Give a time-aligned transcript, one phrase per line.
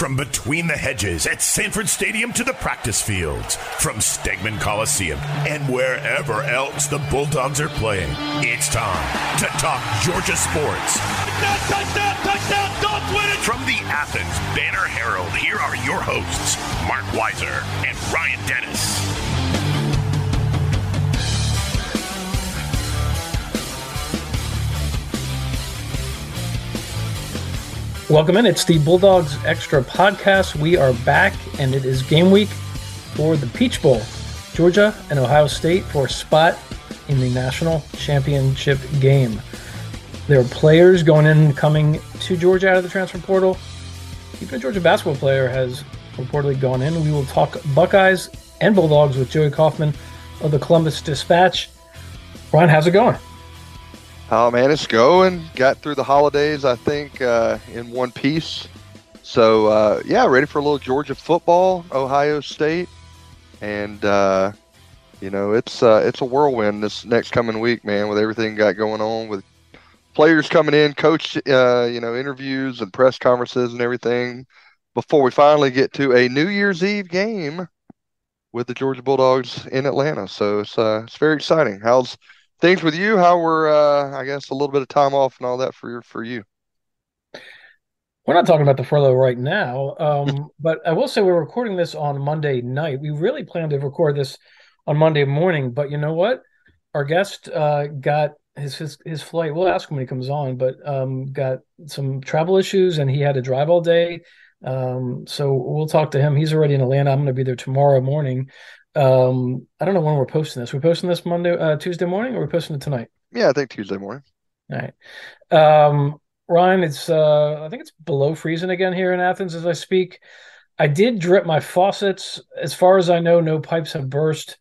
[0.00, 5.62] From between the hedges at Sanford Stadium to the practice fields, from Stegeman Coliseum and
[5.68, 8.08] wherever else the Bulldogs are playing,
[8.40, 10.96] it's time to talk Georgia sports.
[10.96, 13.44] Touchdown, touchdown, touchdown, Dogs win it!
[13.44, 16.56] From the Athens Banner Herald, here are your hosts,
[16.88, 19.29] Marc Weiszer and Ryan Dennis.
[28.10, 28.44] Welcome in.
[28.44, 30.56] It's the Bulldogs Extra Podcast.
[30.56, 34.02] We are back, and it is game week for the Peach Bowl.
[34.52, 36.58] Georgia and Ohio State for a spot
[37.06, 39.40] in the national championship game.
[40.26, 43.56] There are players going in and coming to Georgia out of the transfer portal.
[44.42, 45.84] Even a Georgia basketball player has
[46.16, 47.04] reportedly gone in.
[47.04, 48.28] We will talk Buckeyes
[48.60, 49.94] and Bulldogs with Joey Kaufman
[50.40, 51.70] of the Columbus Dispatch.
[52.52, 53.16] Ryan, how's it going?
[54.32, 55.42] Oh man, it's going.
[55.56, 58.68] Got through the holidays, I think, uh, in one piece.
[59.22, 62.88] So uh, yeah, ready for a little Georgia football, Ohio State,
[63.60, 64.52] and uh,
[65.20, 68.08] you know it's uh, it's a whirlwind this next coming week, man.
[68.08, 69.42] With everything got going on, with
[70.14, 74.46] players coming in, coach, uh, you know, interviews and press conferences and everything.
[74.94, 77.66] Before we finally get to a New Year's Eve game
[78.52, 81.80] with the Georgia Bulldogs in Atlanta, so it's uh, it's very exciting.
[81.82, 82.16] How's
[82.60, 83.16] things with you?
[83.16, 86.02] How were uh, I guess a little bit of time off and all that for
[86.02, 86.44] for you?
[88.26, 91.76] We're not talking about the furlough right now, um, but I will say we're recording
[91.76, 93.00] this on Monday night.
[93.00, 94.38] We really planned to record this
[94.86, 96.42] on Monday morning, but you know what?
[96.94, 99.54] Our guest uh, got his, his his flight.
[99.54, 103.20] We'll ask him when he comes on, but um, got some travel issues and he
[103.20, 104.20] had to drive all day.
[104.64, 106.36] Um, so we'll talk to him.
[106.36, 107.10] He's already in Atlanta.
[107.10, 108.50] I'm going to be there tomorrow morning.
[108.94, 110.72] Um, I don't know when we're posting this.
[110.72, 113.08] We're posting this Monday, uh, Tuesday morning, or we're posting it tonight.
[113.32, 114.22] Yeah, I think Tuesday morning.
[114.72, 115.86] All right.
[115.86, 119.72] Um, Ryan, it's uh, I think it's below freezing again here in Athens as I
[119.72, 120.20] speak.
[120.78, 122.40] I did drip my faucets.
[122.60, 124.58] As far as I know, no pipes have burst.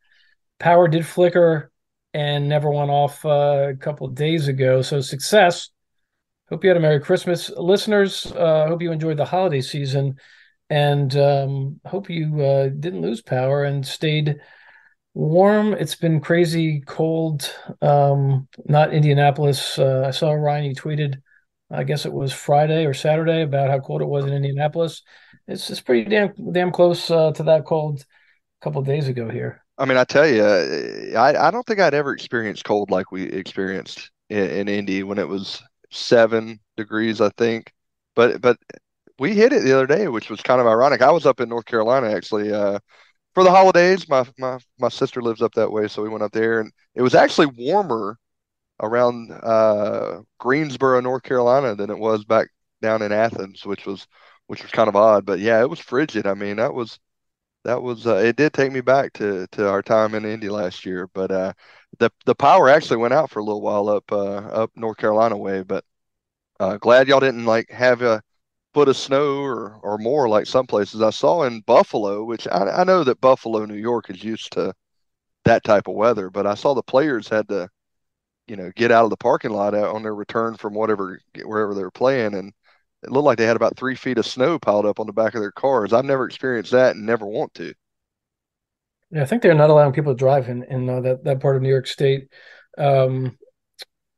[0.60, 1.72] Power did flicker
[2.14, 4.82] and never went off uh, a couple of days ago.
[4.82, 5.70] So success.
[6.50, 8.26] Hope you had a Merry Christmas, listeners.
[8.26, 10.16] Uh, hope you enjoyed the holiday season
[10.70, 14.40] and um, hope you uh, didn't lose power and stayed
[15.14, 15.74] warm.
[15.74, 17.52] It's been crazy cold.
[17.82, 19.80] Um, not Indianapolis.
[19.80, 20.66] Uh, I saw Ryan.
[20.66, 21.22] You tweeted,
[21.72, 25.02] I guess it was Friday or Saturday, about how cold it was in Indianapolis.
[25.48, 29.64] It's it's pretty damn damn close uh, to that cold a couple days ago here.
[29.78, 33.24] I mean, I tell you, I I don't think I'd ever experienced cold like we
[33.24, 37.74] experienced in, in Indy when it was seven degrees, I think.
[38.16, 38.58] But but
[39.20, 41.02] we hit it the other day, which was kind of ironic.
[41.02, 42.80] I was up in North Carolina actually uh,
[43.36, 44.10] for the holidays.
[44.10, 47.02] My my my sister lives up that way, so we went up there, and it
[47.02, 48.18] was actually warmer
[48.82, 52.50] around uh, Greensboro, North Carolina, than it was back
[52.82, 54.08] down in Athens, which was
[54.48, 55.26] which was kind of odd.
[55.26, 56.28] But yeah, it was frigid.
[56.28, 57.00] I mean, that was
[57.66, 60.86] that was uh, it did take me back to to our time in Indy last
[60.86, 61.08] year.
[61.14, 61.54] But uh,
[62.00, 65.38] the the power actually went out for a little while up uh, up North Carolina
[65.38, 65.64] way.
[65.64, 65.84] But
[66.60, 68.22] uh, glad y'all didn't like have a
[68.74, 72.70] foot of snow or, or more like some places I saw in Buffalo, which I,
[72.70, 74.74] I know that Buffalo, New York is used to
[75.46, 77.70] that type of weather, but I saw the players had to,
[78.48, 81.84] you know, get out of the parking lot on their return from whatever, wherever they
[81.84, 82.36] were playing.
[82.36, 82.54] And
[83.04, 85.34] it looked like they had about three feet of snow piled up on the back
[85.34, 85.94] of their cars.
[85.94, 87.74] I've never experienced that and never want to.
[89.12, 91.56] Yeah, I think they're not allowing people to drive in, in uh, that, that part
[91.56, 92.28] of New York State.
[92.78, 93.38] Um,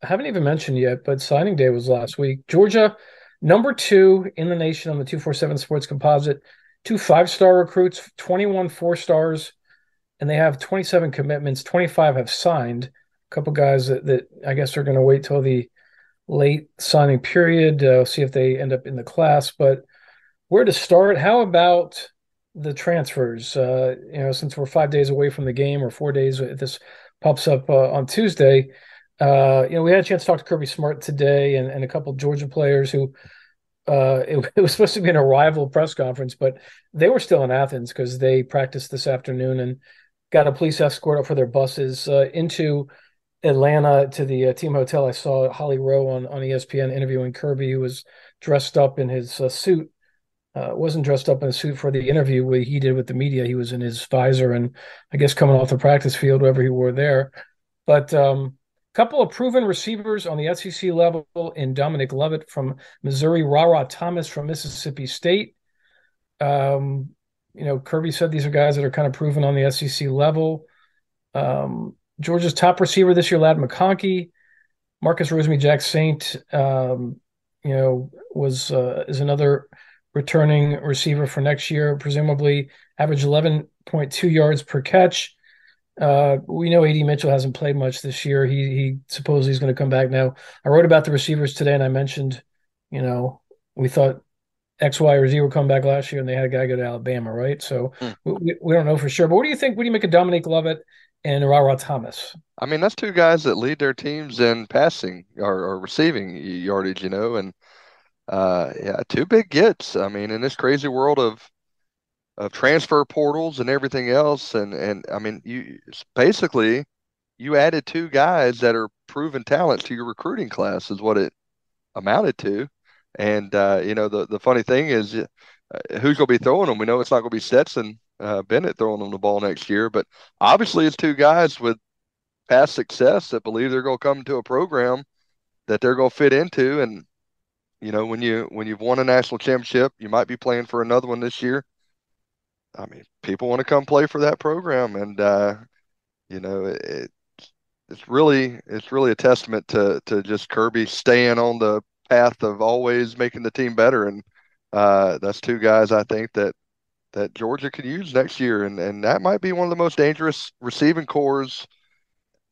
[0.04, 2.46] I haven't even mentioned yet, but signing day was last week.
[2.48, 2.98] Georgia
[3.42, 6.42] Number two in the nation on the 247 Sports Composite,
[6.84, 9.54] two five star recruits, 21 four stars,
[10.20, 11.64] and they have 27 commitments.
[11.64, 12.86] 25 have signed.
[12.86, 15.70] A couple guys that, that I guess are going to wait till the
[16.28, 19.52] late signing period, uh, see if they end up in the class.
[19.52, 19.84] But
[20.50, 21.18] where to start?
[21.18, 22.10] How about
[22.54, 23.56] the transfers?
[23.58, 26.60] Uh, you know, since we're five days away from the game or four days, if
[26.60, 26.80] this
[27.22, 28.70] pops up uh, on Tuesday,
[29.22, 31.84] uh, you know, we had a chance to talk to Kirby Smart today and, and
[31.84, 33.14] a couple Georgia players who
[33.88, 36.58] uh, it, it, was supposed to be an arrival press conference, but
[36.94, 39.78] they were still in Athens because they practiced this afternoon and
[40.32, 42.88] got a police escort up for their buses uh, into
[43.44, 45.08] Atlanta to the uh, team hotel.
[45.08, 48.04] I saw Holly Rowe on, on ESPN interviewing Kirby, who was
[48.40, 49.92] dressed up in his uh, suit
[50.54, 53.46] uh, wasn't dressed up in a suit for the interview he did with the media.
[53.46, 54.76] He was in his visor and
[55.14, 57.32] I guess coming off the practice field, whatever he wore there.
[57.86, 58.58] But um,
[58.94, 64.28] couple of proven receivers on the SEC level in Dominic Lovett from Missouri, Rara Thomas
[64.28, 65.56] from Mississippi State.
[66.40, 67.10] Um,
[67.54, 70.10] you know, Kirby said these are guys that are kind of proven on the SEC
[70.10, 70.66] level.
[71.34, 74.32] Um, Georgia's top receiver this year, Ladd McConkey.
[75.02, 77.20] Marcus Rosemy-Jacksaint, um,
[77.64, 79.68] you know, was uh, is another
[80.14, 85.36] returning receiver for next year, presumably average 11.2 yards per catch.
[86.00, 88.46] Uh, we know AD Mitchell hasn't played much this year.
[88.46, 90.36] He he supposedly he's going to come back now.
[90.66, 92.42] I wrote about the receivers today, and I mentioned,
[92.92, 93.42] you know,
[93.76, 94.24] we thought
[94.80, 96.76] X, Y, or Z would come back last year, and they had a guy go
[96.76, 97.62] to Alabama, right?
[97.62, 98.16] So mm.
[98.26, 99.28] we, we don't know for sure.
[99.28, 99.78] But what do you think?
[99.78, 100.80] What do you make of Dominic Lovett
[101.24, 102.36] and Rara Thomas?
[102.60, 107.04] I mean, that's two guys that lead their teams in passing or, or receiving yardage,
[107.04, 107.54] you know, and
[108.28, 109.96] uh, yeah, two big gets.
[109.96, 111.48] I mean, in this crazy world of
[112.38, 115.80] of transfer portals and everything else, and and I mean, you
[116.16, 116.86] basically
[117.38, 121.34] you added two guys that are proven talents to your recruiting class is what it
[121.96, 122.68] amounted to.
[123.20, 125.26] And uh, you know, the the funny thing is, uh,
[126.00, 126.78] who's going to be throwing them?
[126.78, 129.70] We know it's not going to be Stetson uh, Bennett throwing them the ball next
[129.70, 130.06] year, but
[130.40, 131.78] obviously it's two guys with
[132.50, 135.04] past success that believe they're going to come to a program
[135.68, 136.82] that they're going to fit into.
[136.82, 137.06] And
[137.82, 140.82] you know, when you when you've won a national championship, you might be playing for
[140.82, 141.66] another one this year.
[142.76, 145.56] I mean, people want to come play for that program, and uh,
[146.30, 147.12] you know, it,
[147.90, 152.62] it's really it's really a testament to to just Kirby staying on the path of
[152.62, 154.24] always making the team better, and
[154.74, 156.54] uh, that's two guys I think that
[157.14, 159.98] that Georgia could use next year, and and that might be one of the most
[159.98, 161.66] dangerous receiving corps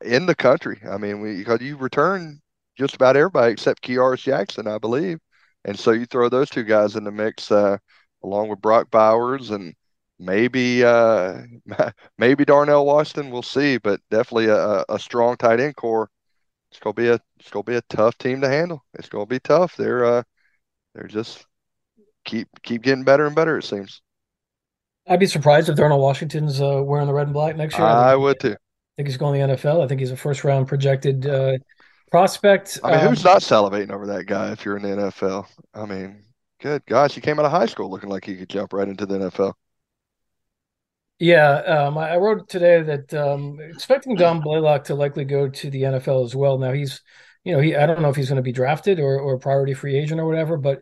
[0.03, 0.81] in the country.
[0.89, 2.41] I mean, we because you return
[2.77, 5.19] just about everybody except Kearis Jackson, I believe,
[5.65, 7.77] and so you throw those two guys in the mix uh,
[8.23, 9.73] along with Brock Bowers and
[10.19, 11.41] maybe uh,
[12.17, 13.31] maybe Darnell Washington.
[13.31, 16.09] We'll see, but definitely a, a strong tight end corps.
[16.71, 18.83] It's gonna be a it's gonna be a tough team to handle.
[18.93, 19.75] It's gonna be tough.
[19.75, 20.23] They're uh,
[20.93, 21.45] they're just
[22.25, 23.57] keep keep getting better and better.
[23.57, 24.01] It seems.
[25.07, 27.87] I'd be surprised if Darnell Washington's uh, wearing the red and black next year.
[27.87, 28.51] I, I would too.
[28.51, 28.57] I
[28.97, 29.83] think he's going to the NFL.
[29.83, 31.53] I think he's a first round projected uh,
[32.11, 32.79] prospect.
[32.83, 35.47] I mean, um, who's not salivating over that guy if you're in the NFL?
[35.73, 36.25] I mean,
[36.61, 39.07] good gosh, he came out of high school looking like he could jump right into
[39.07, 39.53] the NFL.
[41.19, 45.85] Yeah, um, I wrote today that um, expecting Dom Blaylock to likely go to the
[45.85, 46.57] NFL as well.
[46.57, 47.01] Now he's,
[47.43, 49.73] you know, he I don't know if he's going to be drafted or or priority
[49.73, 50.81] free agent or whatever, but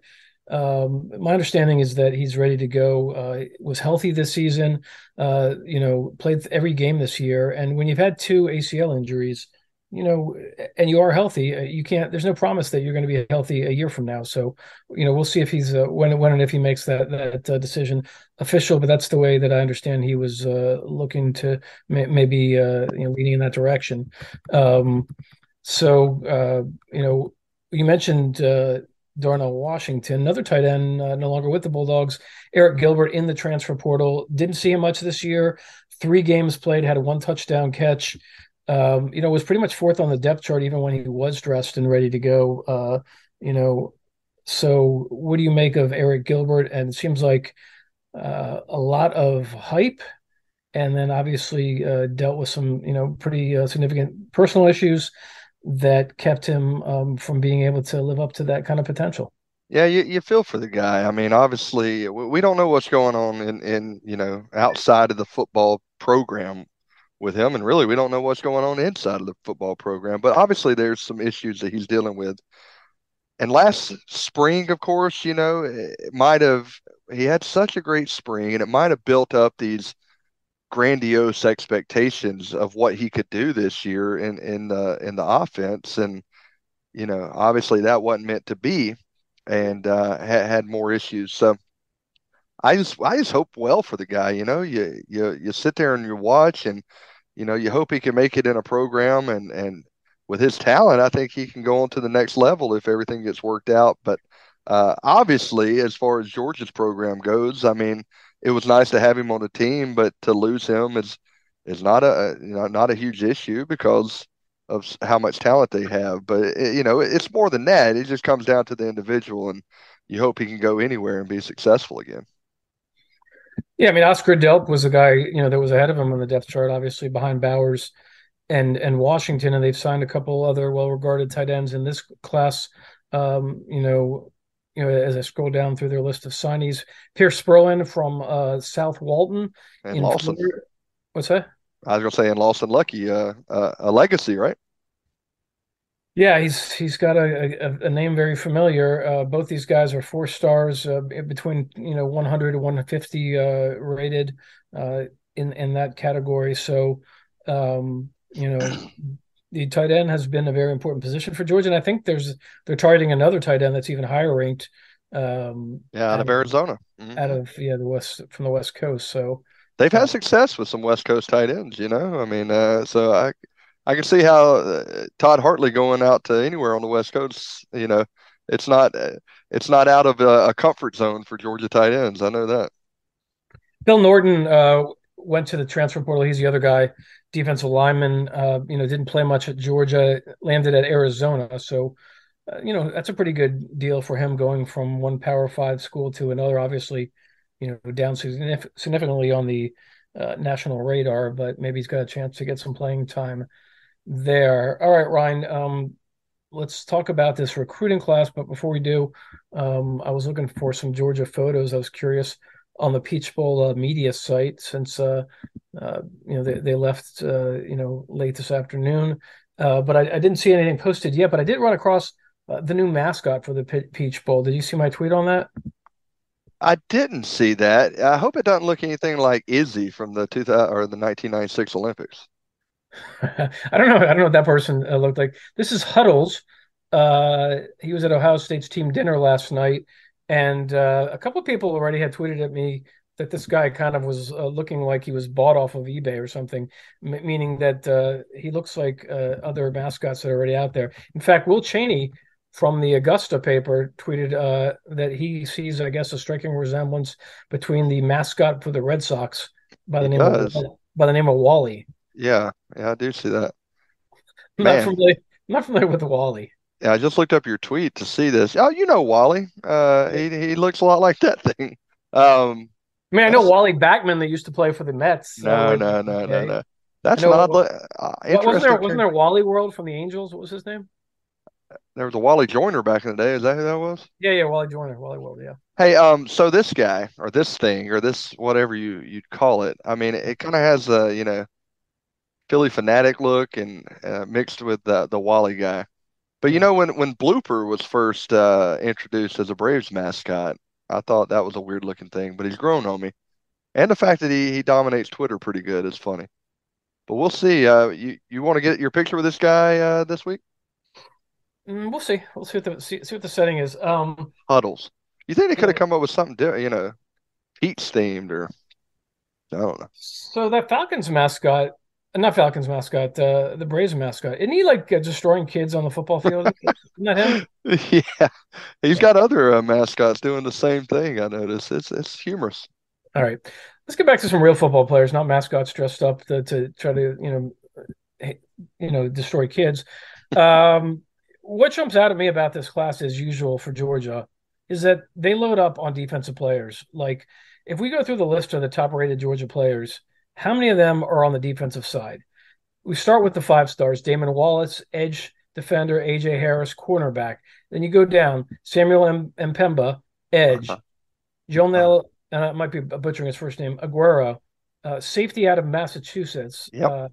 [0.50, 3.12] um, my understanding is that he's ready to go.
[3.12, 4.84] Uh, was healthy this season.
[5.18, 7.50] Uh, you know, played every game this year.
[7.52, 9.48] And when you've had two ACL injuries,
[9.92, 10.36] you know,
[10.78, 12.12] and you are healthy, uh, you can't.
[12.12, 14.24] There's no promise that you're going to be healthy a year from now.
[14.24, 14.56] So,
[14.90, 17.50] you know, we'll see if he's uh, when when and if he makes that that
[17.50, 18.04] uh, decision
[18.40, 18.80] official.
[18.80, 22.88] But that's the way that I understand he was uh, looking to may, maybe uh,
[22.94, 24.12] you know leaning in that direction.
[24.52, 25.08] Um,
[25.62, 26.64] so, uh,
[26.96, 27.34] you know,
[27.72, 28.42] you mentioned
[29.20, 32.20] Darnell Washington, another tight end, uh, no longer with the Bulldogs.
[32.56, 34.28] Arik Gilbert in the transfer portal.
[34.34, 35.60] Didn't see him much this year.
[36.00, 38.18] Three games played, had one touchdown catch.
[38.68, 41.40] Um, you know, was pretty much fourth on the depth chart even when he was
[41.40, 42.62] dressed and ready to go.
[42.68, 43.00] Uh,
[43.40, 43.94] you know,
[44.46, 46.72] so what do you make of Arik Gilbert?
[46.72, 47.56] And it seems like
[48.18, 50.02] uh, a lot of hype,
[50.74, 55.12] and then obviously uh, dealt with some, you know, pretty uh, significant personal issues
[55.64, 59.34] that kept him um, from being able to live up to that kind of potential.
[59.70, 61.04] Yeah, you, you feel for the guy.
[61.04, 65.18] I mean, obviously, we don't know what's going on in, in you know outside of
[65.18, 66.66] the football program
[67.20, 70.22] with him, and really, we don't know what's going on inside of the football program.
[70.22, 72.40] But obviously, there's some issues that he's dealing with.
[73.40, 76.74] And last spring, of course, you know, it might have
[77.12, 79.96] he had such a great spring, and it might have built up these
[80.72, 85.98] grandiose expectations of what he could do this year in in the in the offense,
[85.98, 86.24] and
[86.94, 88.96] you know, obviously that wasn't meant to be,
[89.48, 91.34] and uh, had, had more issues.
[91.34, 91.56] So
[92.64, 94.32] I just I just hope well for the guy.
[94.32, 96.84] You know, you you you sit there and you watch, and
[97.38, 99.86] you know, you hope he can make it in a program, and and
[100.28, 103.24] with his talent, I think he can go on to the next level if everything
[103.24, 104.00] gets worked out.
[104.04, 104.20] But
[104.68, 108.04] uh, obviously, as far as Georgia's program goes, I mean,
[108.42, 111.18] it was nice to have him on the team, but to lose him is
[111.66, 114.26] is not a you know not a huge issue because
[114.70, 116.26] of how much talent they have.
[116.26, 117.96] But it, you know, it's more than that.
[117.96, 119.64] It just comes down to the individual, and
[120.08, 122.26] you hope he can go anywhere and be successful again.
[123.78, 126.12] Yeah, I mean, Oscar Delp was a guy you know that was ahead of him
[126.12, 127.92] on the depth chart, obviously behind Bowers
[128.50, 132.70] and and Washington, and they've signed a couple other well-regarded tight ends in this class.
[133.12, 134.32] Um, you know,
[134.76, 138.60] you know, as I scroll down through their list of signees, Pearce Spurlin from uh,
[138.62, 139.54] South Walton
[139.84, 140.36] and Lawson.
[140.36, 140.58] Florida.
[141.14, 141.48] What's that?
[141.86, 144.58] I was gonna say, and Lawson Luckie, uh, uh, a legacy, right?
[146.18, 149.06] Yeah, he's he's got a, a, a name very familiar.
[149.06, 153.44] Uh, both these guys are four stars, uh, between you know 100 to 150 uh,
[153.78, 154.36] rated
[154.76, 155.04] uh,
[155.36, 156.56] in in that category.
[156.56, 157.02] So,
[157.48, 158.78] um, you know,
[159.52, 162.34] the tight end has been a very important position for Georgia, and I think there's
[162.66, 164.70] they're targeting another tight end that's even higher ranked.
[165.14, 167.16] Um, yeah, out, of Arizona, mm-hmm.
[167.16, 169.12] out of yeah the west from the West Coast.
[169.12, 169.44] So
[169.78, 171.78] they've had success with some West Coast tight ends.
[171.78, 173.34] You know, I mean, uh, so I
[173.88, 177.66] I can see how uh, Todd Hartley going out to anywhere on the West Coast.
[177.72, 178.04] You know,
[178.50, 178.94] it's not
[179.50, 182.22] it's not out of a, a comfort zone for Georgia tight ends.
[182.22, 182.70] I know that.
[183.86, 184.84] Bill Norton uh,
[185.16, 186.24] went to the transfer portal.
[186.24, 186.90] He's the other guy,
[187.32, 188.28] defensive lineman.
[188.28, 190.20] Uh, you know, didn't play much at Georgia.
[190.42, 191.58] Landed at Arizona.
[191.58, 191.96] So,
[192.52, 195.82] uh, you know, that's a pretty good deal for him going from one Power Five
[195.82, 196.60] school to another.
[196.60, 197.14] Obviously,
[197.62, 199.72] you know, down significantly on the
[200.20, 203.48] uh, national radar, but maybe he's got a chance to get some playing time
[204.08, 204.82] there.
[204.82, 205.46] All right, Ryan.
[205.46, 205.94] Um,
[206.52, 208.30] let's talk about this recruiting class.
[208.30, 209.12] But before we do,
[209.54, 211.74] um, I was looking for some Georgia photos.
[211.74, 212.38] I was curious
[212.80, 215.24] on the Peach Bowl uh, media site since uh,
[215.80, 219.20] uh, you know they, they left uh, you know late this afternoon.
[219.60, 221.32] Uh, but I, I, didn't see anything posted yet.
[221.32, 222.14] But I did run across
[222.48, 224.44] uh, the new mascot for the Peach Bowl.
[224.44, 225.50] Did you see my tweet on that?
[226.62, 228.00] I didn't see that.
[228.00, 232.28] I hope it doesn't look anything like Izzy from the 2000 or the 1996 Olympics.
[233.22, 233.98] I don't know.
[233.98, 235.36] I don't know what that person uh, looked like.
[235.56, 236.42] This is Huddles.
[236.92, 239.86] Uh, he was at Ohio State's team dinner last night,
[240.30, 242.84] and uh, a couple of people already had tweeted at me
[243.18, 246.20] that this guy kind of was uh, looking like he was bought off of eBay
[246.20, 246.70] or something,
[247.04, 250.94] m- meaning that uh, he looks like uh, other mascots that are already out there.
[251.16, 252.12] In fact, Will Cheney
[252.54, 254.32] from the Augusta paper tweeted
[254.88, 257.18] that he sees, I guess, a striking resemblance
[257.50, 259.50] between the mascot for the Red Sox
[259.88, 260.56] by the he name does.
[260.56, 261.88] of by the name of Wally.
[262.18, 263.54] Yeah, yeah, I do see that.
[264.58, 266.52] I'm not familiar, I'm not familiar with Wally.
[266.82, 268.56] Yeah, I just looked up your tweet to see this.
[268.56, 269.48] Oh, you know Wally.
[269.64, 271.78] Uh, he he looks a lot like that thing.
[272.14, 272.70] Um,
[273.12, 275.42] I mean, I know Wally Backman that used to play for the Mets.
[275.42, 276.62] No, no, no, no, no.
[277.04, 278.46] That's not uh, interesting.
[278.46, 280.34] Wasn't there, wasn't there Wally World from the Angels?
[280.34, 280.90] What was his name?
[281.96, 283.34] There was a Wally Joyner back in the day.
[283.34, 284.08] Is that who that was?
[284.20, 285.54] Yeah, yeah, Wally Joyner, Wally World, yeah.
[285.78, 289.78] Hey, um, so this guy or this thing or this whatever you you'd call it,
[289.86, 291.46] I mean, it, it kind of has a you know
[292.50, 295.86] Phillie Phanatic look and uh, mixed with the the Wally guy.
[296.42, 300.58] But you know when when Blooper was first uh, introduced as a Braves mascot,
[300.90, 303.12] I thought that was a weird looking thing, but he's grown on me.
[303.76, 306.28] And the fact that he he dominates Twitter pretty good is funny.
[307.08, 307.68] But we'll see.
[307.68, 310.42] Uh, you you want to get your picture with this guy uh, this week?
[311.68, 312.24] Mm, we'll see.
[312.36, 313.76] We'll see what the see, see what the setting is.
[313.82, 314.90] Um, Huddles.
[315.28, 316.64] You think they could have come up with something different?
[316.64, 316.92] You know,
[317.62, 318.50] Pete's themed or
[319.52, 319.88] I don't know.
[319.94, 321.72] So that Falcons mascot
[322.16, 324.38] not Falcons mascot, uh, the Braves mascot.
[324.40, 326.48] Isn't he like uh, destroying kids on the football field?
[326.98, 327.48] Isn't that him?
[328.20, 328.30] Yeah,
[328.82, 331.20] he's got other uh, mascots doing the same thing.
[331.20, 332.68] I notice it's it's humorous.
[333.14, 333.38] All right,
[333.88, 336.94] let's get back to some real football players, not mascots dressed up to, to try
[336.94, 338.34] to you know
[338.80, 339.84] you know destroy kids.
[340.36, 341.02] Um,
[341.42, 344.28] what jumps out at me about this class, as usual for Georgia,
[344.70, 346.86] is that they load up on defensive players.
[346.94, 347.28] Like
[347.66, 350.02] if we go through the list of the top rated Georgia players
[350.38, 352.22] how many of them are on the defensive side?
[352.84, 357.38] We start with the five stars Damon Wallace, edge defender, AJ Harris, cornerback.
[357.72, 360.02] Then you go down Samuel M- M'Pemba,
[360.32, 360.70] edge.
[360.70, 360.80] Uh-huh.
[361.50, 364.38] Joenel, and I might be butchering his first name, Aguero,
[364.84, 366.70] uh, safety out of Massachusetts.
[366.72, 366.92] Yep.
[366.92, 367.08] Uh,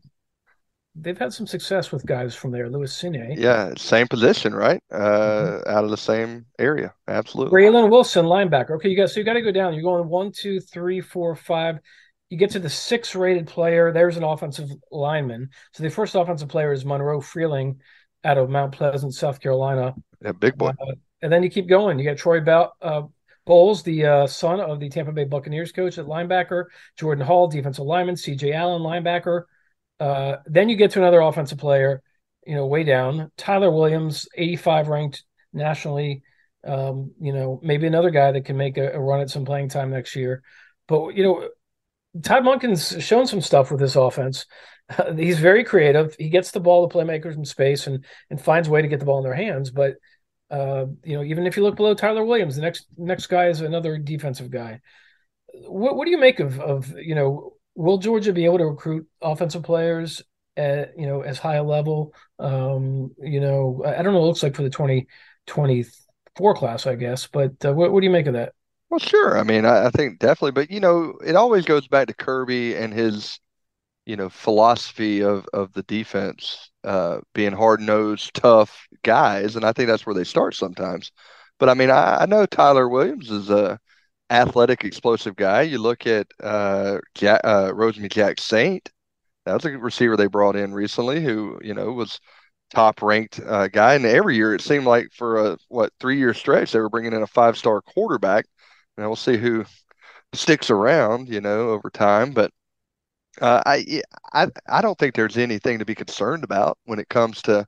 [0.95, 2.69] they've had some success with guys from there.
[2.69, 3.37] Lewis Cine.
[3.39, 4.83] Yeah, same position, right?
[4.93, 5.71] Uh, mm-hmm.
[5.71, 6.93] Out of the same area.
[7.09, 7.59] Absolutely.
[7.59, 8.73] Braylon Wilson, linebacker.
[8.73, 9.75] Okay, you got so you got to go down.
[9.75, 11.79] You're going one, two, three, four, five,
[12.35, 13.93] you get to the six rated player.
[13.93, 15.51] There's an offensive lineman.
[15.73, 17.79] So the first offensive player is Monroe Freeling
[18.25, 19.95] out of Mount Pleasant, South Carolina.
[20.21, 20.71] Yeah, big boy.
[20.71, 21.97] Uh, and then you keep going.
[21.97, 23.03] You got Troy Bell, uh,
[23.47, 26.65] Bowles, the uh, son of the Tampa Bay Buccaneers coach at linebacker.
[26.99, 28.17] Jordan Hall, defensive lineman.
[28.17, 28.53] C.J.
[28.53, 29.45] Allen, linebacker.
[30.01, 32.03] Uh, then you get to another offensive player,
[32.45, 33.31] you know, way down.
[33.37, 35.23] Tyler Williams, 85 ranked
[35.53, 36.25] nationally.
[36.67, 39.69] Um, you know, maybe another guy that can make a, a run at some playing
[39.69, 40.43] time next year.
[40.89, 41.49] But you know,
[42.23, 44.47] Todd Monken's shown some stuff with this offense.
[45.17, 46.15] He's very creative.
[46.19, 49.01] He gets the ball to playmakers in space and and finds a way to get
[49.01, 49.71] the ball in their hands.
[49.71, 49.97] But
[50.51, 53.61] uh, you know, even if you look below Tyler Williams, the next next guy is
[53.61, 54.81] another defensive guy.
[55.53, 57.53] What what do you make of of you know?
[57.77, 60.23] Will Georgia be able to recruit offensive players
[60.57, 62.15] at you know as high a level?
[62.39, 64.21] Um, you know, I don't know.
[64.21, 65.09] What it looks like for the twenty
[65.47, 65.85] twenty
[66.37, 67.27] four class, I guess.
[67.27, 68.53] But uh, what, what do you make of that?
[68.95, 69.37] Well, sure.
[69.37, 72.77] I mean, I, I think definitely, but you know, it always goes back to Kirby
[72.77, 73.41] and his,
[74.07, 79.73] you know, philosophy of of the defense, uh, being hard nosed, tough guys, and I
[79.73, 81.13] think that's where they start sometimes.
[81.59, 83.81] But I mean, I, I know Tyler Williams is a
[84.31, 85.63] athletic, explosive guy.
[85.63, 87.73] You look at uh, Jack, uh,
[88.11, 88.91] Jack Saint.
[89.47, 92.21] That was a receiver they brought in recently, who you know was
[92.75, 93.95] top ranked uh, guy.
[93.95, 97.13] And every year it seemed like for a what three year stretch they were bringing
[97.15, 98.47] in a five star quarterback.
[98.97, 99.65] And we'll see who
[100.33, 102.33] sticks around, you know, over time.
[102.33, 102.51] But
[103.41, 107.43] uh, I I I don't think there's anything to be concerned about when it comes
[107.43, 107.67] to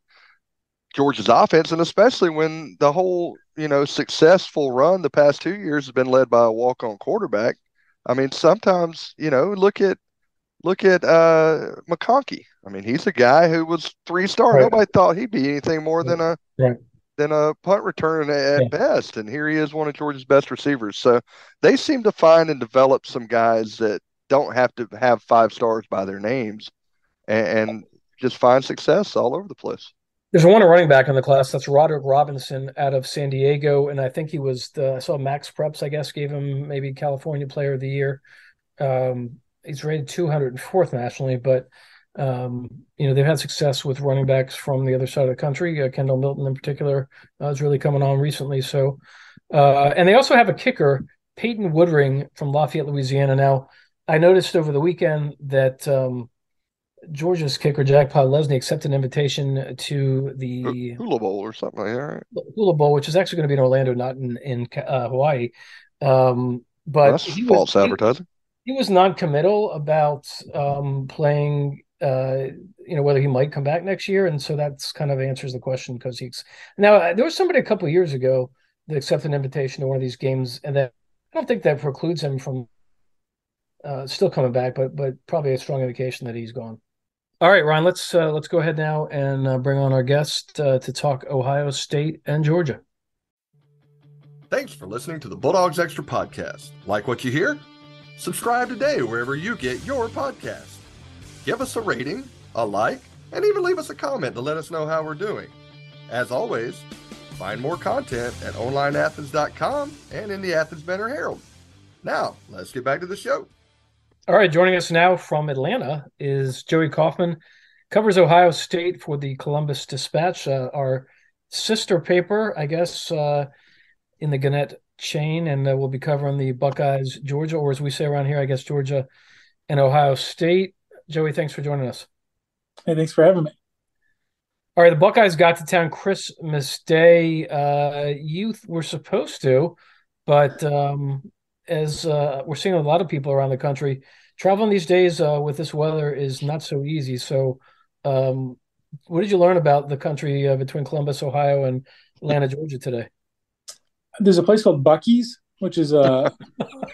[0.95, 5.87] Georgia's offense, and especially when the whole you know successful run the past two years
[5.87, 7.57] has been led by a walk on quarterback.
[8.07, 9.99] I mean, sometimes you know look at
[10.63, 12.45] look at uh McConkey.
[12.67, 14.55] I mean, he's a guy who was three star.
[14.55, 14.63] Right.
[14.63, 16.77] Nobody thought he'd be anything more than a right.
[17.17, 18.69] Than a punt return at yeah.
[18.69, 20.99] best, and here he is, one of Georgia's best receivers.
[20.99, 21.21] So
[21.63, 25.87] they seem to find and develop some guys that don't have to have five stars
[25.89, 26.71] by their names,
[27.27, 27.85] and, and
[28.21, 29.93] just find success all over the place.
[30.33, 34.01] There's one running back in the class that's Roderick Robinson out of San Diego, and
[34.01, 37.75] I think he was the I saw MaxPreps, I guess, gave him maybe California Player
[37.75, 38.21] of the Year.
[38.79, 41.69] Um, he's rated 204th nationally, but
[42.17, 45.37] um, you know they've had success with running backs from the other side of the
[45.37, 45.83] country.
[45.83, 47.09] Uh, Kendall Milton, in particular,
[47.41, 48.61] uh, is really coming on recently.
[48.61, 48.99] So,
[49.53, 51.05] uh, and they also have a kicker,
[51.37, 53.37] Peyton Woodring from Lafayette, Louisiana.
[53.37, 53.69] Now,
[54.09, 56.31] I noticed over the weekend that um,
[57.13, 62.03] Georgia's kicker Jack Podlesny accepted an invitation to the Hula Bowl or something like that.
[62.03, 62.23] Right?
[62.55, 65.51] Hula Bowl, which is actually going to be in Orlando, not in in uh, Hawaii.
[66.01, 68.27] Um, but well, that's false was, advertising.
[68.65, 71.83] He, he, was non-committal about um, playing.
[72.03, 72.53] Uh,
[72.87, 75.53] you know whether he might come back next year, and so that's kind of answers
[75.53, 76.45] the question because he's
[76.77, 78.51] now uh, there was somebody a couple years ago
[78.89, 80.93] that accepted an invitation to one of these games, and that
[81.33, 82.69] I don't think that precludes him from
[83.85, 86.81] uh, still coming back, but but probably a strong indication that he's gone.
[87.41, 90.59] All right, Ryan, let's uh, let's go ahead now and uh, bring on our guest
[90.59, 92.81] uh, to talk Ohio State and Georgia.
[94.49, 96.71] Thanks for listening to the Bulldogs Extra podcast.
[96.87, 97.59] Like what you hear?
[98.17, 100.76] Subscribe today wherever you get your podcast.
[101.47, 104.73] Give us a rating, a like, and even leave us a comment to let us
[104.73, 105.47] know how we're doing.
[106.11, 106.83] As always,
[107.39, 111.41] find more content at onlineathens.com and in the Athens Banner Herald.
[112.03, 113.47] Now, let's get back to the show.
[114.27, 117.37] All right, joining us now from Atlanta is Joey Kaufman,
[117.93, 121.07] covers Ohio State for the Columbus Dispatch, uh, our
[121.51, 123.47] sister paper, I guess, uh,
[124.19, 127.91] in the Gannett chain, and uh, we'll be covering the Buckeyes, Georgia, or as we
[127.91, 129.07] say around here, I guess Georgia
[129.69, 130.76] and Ohio State.
[131.09, 132.07] Joey, thanks for joining us.
[132.85, 133.53] Hey, thanks for having me.
[134.77, 137.47] All right, the Buckeyes got to town Christmas Day.
[137.47, 139.77] Uh, you were supposed to,
[140.27, 141.31] but um,
[141.69, 144.03] as uh, we're seeing a lot of people around the country,
[144.37, 147.17] traveling these days uh, with this weather is not so easy.
[147.17, 147.59] So,
[148.05, 148.59] um,
[149.07, 153.09] what did you learn about the country uh, between Columbus, Ohio, and Atlanta, Georgia today?
[154.19, 156.31] There's a place called Buc-ee's, which is uh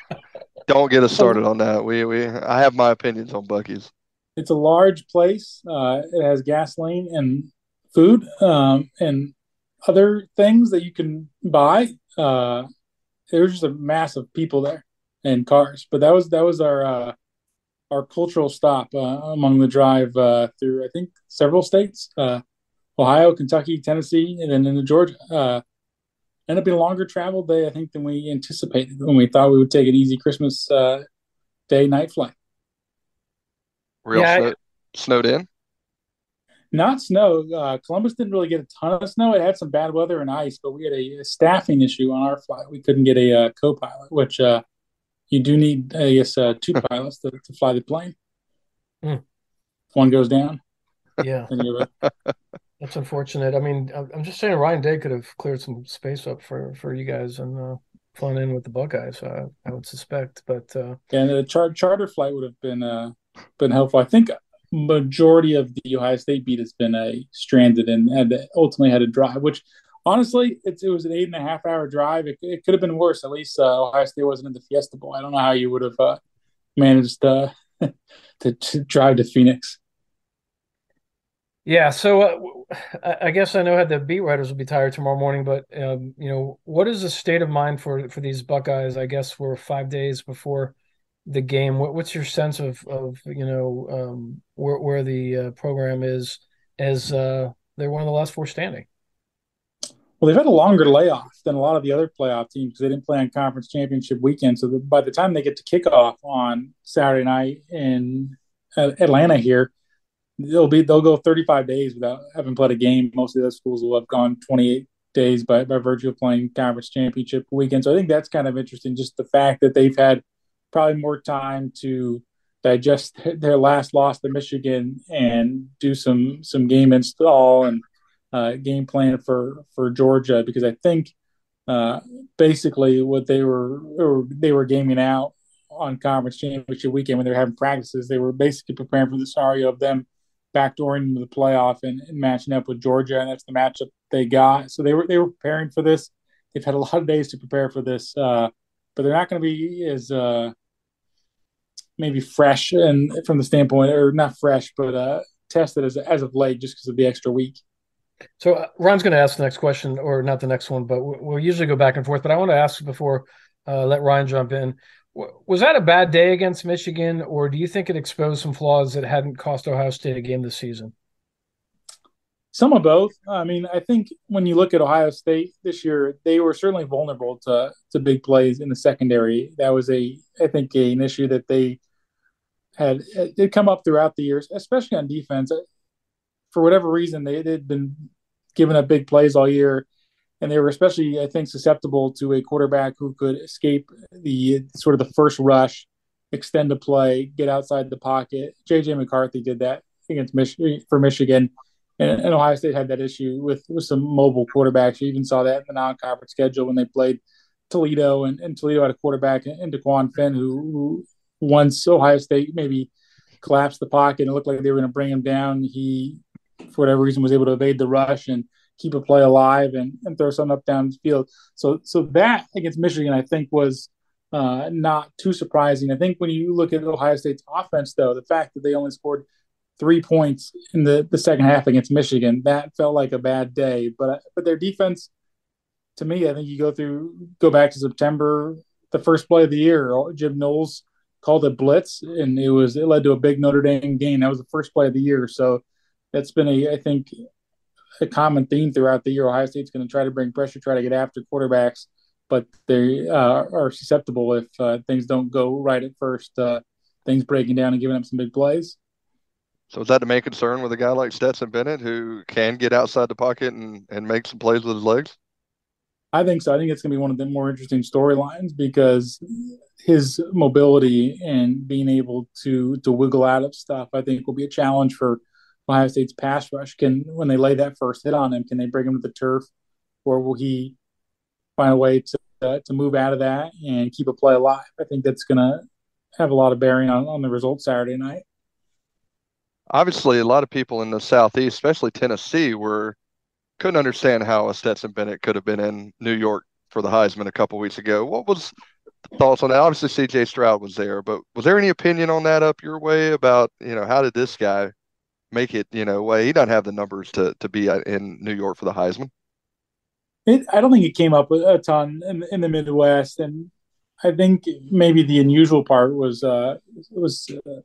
[0.66, 1.84] Don't get us started on that.
[1.84, 3.90] We we I have my opinions on Buc-ee's.
[4.36, 5.62] It's a large place.
[5.68, 7.52] Uh, it has gasoline and
[7.94, 9.34] food um, and
[9.86, 11.88] other things that you can buy.
[12.16, 12.64] Uh,
[13.30, 14.84] there was just a mass of people there
[15.24, 15.86] and cars.
[15.90, 17.12] But that was that was our uh,
[17.90, 22.40] our cultural stop uh, among the drive uh, through I think several states, uh,
[22.98, 25.62] Ohio, Kentucky, Tennessee, and then into Georgia.
[26.48, 29.52] Ended up being a longer travel day I think than we anticipated when we thought
[29.52, 31.02] we would take an easy Christmas uh,
[31.68, 32.34] day night flight.
[34.04, 34.54] Real yeah, snow- I,
[34.94, 35.48] snowed in.
[36.74, 37.44] Not snow.
[37.54, 39.34] Uh, Columbus didn't really get a ton of snow.
[39.34, 42.22] It had some bad weather and ice, but we had a, a staffing issue on
[42.22, 42.64] our flight.
[42.70, 44.62] We couldn't get a uh, co-pilot, which uh,
[45.28, 48.14] you do need, I guess, uh, two pilots to, to fly the plane.
[49.04, 49.22] Mm.
[49.92, 50.62] One goes down.
[51.22, 51.46] Yeah,
[52.80, 53.54] that's unfortunate.
[53.54, 56.94] I mean, I'm just saying Ryan Day could have cleared some space up for for
[56.94, 57.76] you guys and uh,
[58.14, 59.22] flown in with the Buckeyes.
[59.22, 62.82] Uh, I would suspect, but uh, yeah, and a char- charter flight would have been
[62.82, 63.10] uh,
[63.58, 64.00] been helpful.
[64.00, 64.30] I think
[64.72, 69.06] majority of the Ohio State beat has been a stranded and had ultimately had to
[69.06, 69.62] drive, which
[70.06, 72.26] honestly, it, it was an eight and a half hour drive.
[72.26, 73.24] It, it could have been worse.
[73.24, 75.14] At least uh, Ohio State wasn't in the Fiesta Bowl.
[75.14, 76.18] I don't know how you would have uh,
[76.76, 77.50] managed uh,
[78.40, 79.78] to, to, drive to Phoenix.
[81.64, 82.66] Yeah, so
[83.02, 85.64] uh, I guess I know how the beat writers will be tired tomorrow morning, but
[85.80, 88.96] um, you know, what is the state of mind for for these Buckeyes?
[88.96, 90.74] I guess we're five days before
[91.26, 91.78] the game.
[91.78, 96.38] What, what's your sense of of you know um, where where the uh, program is
[96.78, 98.86] as uh, they're one of the last four standing?
[100.22, 102.78] well, they've had a longer layoff than a lot of the other playoff teams because
[102.78, 104.56] they didn't play on conference championship weekend.
[104.56, 108.36] So the, by the time they get to kickoff on Saturday night in
[108.76, 109.72] uh, Atlanta here,
[110.38, 113.10] they'll be they'll go 35 days without having played a game.
[113.14, 116.88] Most of those schools will have gone 28 days by, by virtue of playing conference
[116.88, 117.82] championship weekend.
[117.82, 118.94] So I think that's kind of interesting.
[118.94, 120.22] Just the fact that they've had
[120.72, 122.22] probably more time to
[122.62, 127.82] digest their last loss to Michigan and do some some game install and
[128.32, 131.10] uh, game plan for for Georgia because I think
[131.68, 132.00] uh,
[132.38, 133.80] basically what they were
[134.30, 135.34] they were gaming out
[135.70, 139.26] on conference championship weekend when they were having practices they were basically preparing for the
[139.26, 140.06] scenario of them
[140.54, 144.26] backdooring into the playoff and, and matching up with Georgia and that's the matchup they
[144.26, 144.70] got.
[144.70, 146.10] So they were they were preparing for this.
[146.54, 148.48] They've had a lot of days to prepare for this uh,
[148.94, 150.52] but they're not going to be as uh,
[151.98, 156.34] maybe fresh and from the standpoint or not fresh but uh, tested as as of
[156.34, 157.60] late just because of the extra week.
[158.38, 161.02] So uh, Ron's going to ask the next question, or not the next one, but
[161.02, 162.22] we'll usually go back and forth.
[162.22, 163.24] But I want to ask before
[163.66, 164.76] uh, let Ryan jump in.
[165.14, 168.94] Was that a bad day against Michigan, or do you think it exposed some flaws
[168.94, 170.94] that hadn't cost Ohio State a game this season?
[172.52, 173.12] Some of both.
[173.26, 176.84] I mean, I think when you look at Ohio State this year, they were certainly
[176.84, 179.52] vulnerable to to big plays in the secondary.
[179.56, 181.80] That was a, I think, a, an issue that they
[182.76, 183.02] had
[183.36, 185.56] did come up throughout the years, especially on defense uh,
[186.52, 187.96] for whatever reason, they had been
[188.54, 189.86] giving up big plays all year,
[190.40, 194.94] and they were especially, I think, susceptible to a quarterback who could escape the sort
[194.94, 195.86] of the first rush,
[196.30, 198.54] extend a play, get outside the pocket.
[198.68, 201.50] JJ McCarthy did that against Michigan for Michigan,
[202.02, 205.00] and, and, Ohio State had that issue with with some mobile quarterbacks.
[205.00, 207.20] You even saw that in the non-conference schedule when they played
[207.70, 211.04] Toledo, and, and Toledo had a quarterback in DeQuan Finn who, who
[211.40, 212.90] once Ohio State maybe
[213.40, 216.20] collapsed the pocket and it looked like they were going to bring him down, he
[216.72, 218.44] for whatever reason was able to evade the rush and
[218.78, 221.28] keep a play alive and, and throw something up down the field.
[221.54, 223.88] So so that against Michigan, I think was
[224.32, 225.90] uh, not too surprising.
[225.90, 228.90] I think when you look at Ohio State's offense, though, the fact that they only
[228.90, 229.24] scored
[229.78, 233.92] three points in the, the second half against Michigan, that felt like a bad day.
[233.96, 235.10] But but their defense,
[235.96, 238.56] to me, I think you go through go back to September,
[238.92, 240.84] the first play of the year, Jim Knowles
[241.22, 244.20] called a blitz, and it was it led to a big Notre Dame gain.
[244.20, 245.26] That was the first play of the year.
[245.26, 245.60] So
[246.12, 247.08] that's been a I think
[248.00, 249.28] a common theme throughout the year.
[249.28, 251.86] Ohio State's going to try to bring pressure, try to get after quarterbacks,
[252.28, 256.38] but they uh, are susceptible if uh, things don't go right at first.
[256.38, 256.60] Uh,
[257.04, 258.76] things breaking down and giving up some big plays.
[259.72, 262.74] So is that the main concern with a guy like Stetson Bennett who can get
[262.74, 265.16] outside the pocket and, and make some plays with his legs?
[266.12, 266.54] I think so.
[266.54, 269.18] I think it's going to be one of the more interesting storylines because
[269.78, 274.44] his mobility and being able to to wiggle out of stuff, I think, will be
[274.44, 275.20] a challenge for
[275.66, 278.66] Ohio State's pass rush can when they lay that first hit on him, can they
[278.66, 279.44] bring him to the turf,
[280.04, 280.76] or will he
[281.56, 284.70] find a way to uh, to move out of that and keep a play alive?
[284.78, 285.60] I think that's going to
[286.18, 288.24] have a lot of bearing on, on the result Saturday night.
[289.70, 292.96] Obviously, a lot of people in the southeast, especially Tennessee, were
[293.58, 297.26] couldn't understand how a Stetson Bennett could have been in New York for the Heisman
[297.26, 298.04] a couple weeks ago.
[298.04, 298.52] What was
[299.18, 299.60] thoughts on that?
[299.60, 300.24] Obviously, C.J.
[300.24, 303.74] Stroud was there, but was there any opinion on that up your way about you
[303.74, 304.72] know how did this guy
[305.32, 308.34] make it, you know, way he doesn't have the numbers to to be in New
[308.34, 309.10] York for the Heisman.
[310.26, 313.50] It, I don't think it came up a ton in, in the Midwest, and
[314.04, 316.58] I think maybe the unusual part was uh,
[316.90, 317.60] was uh,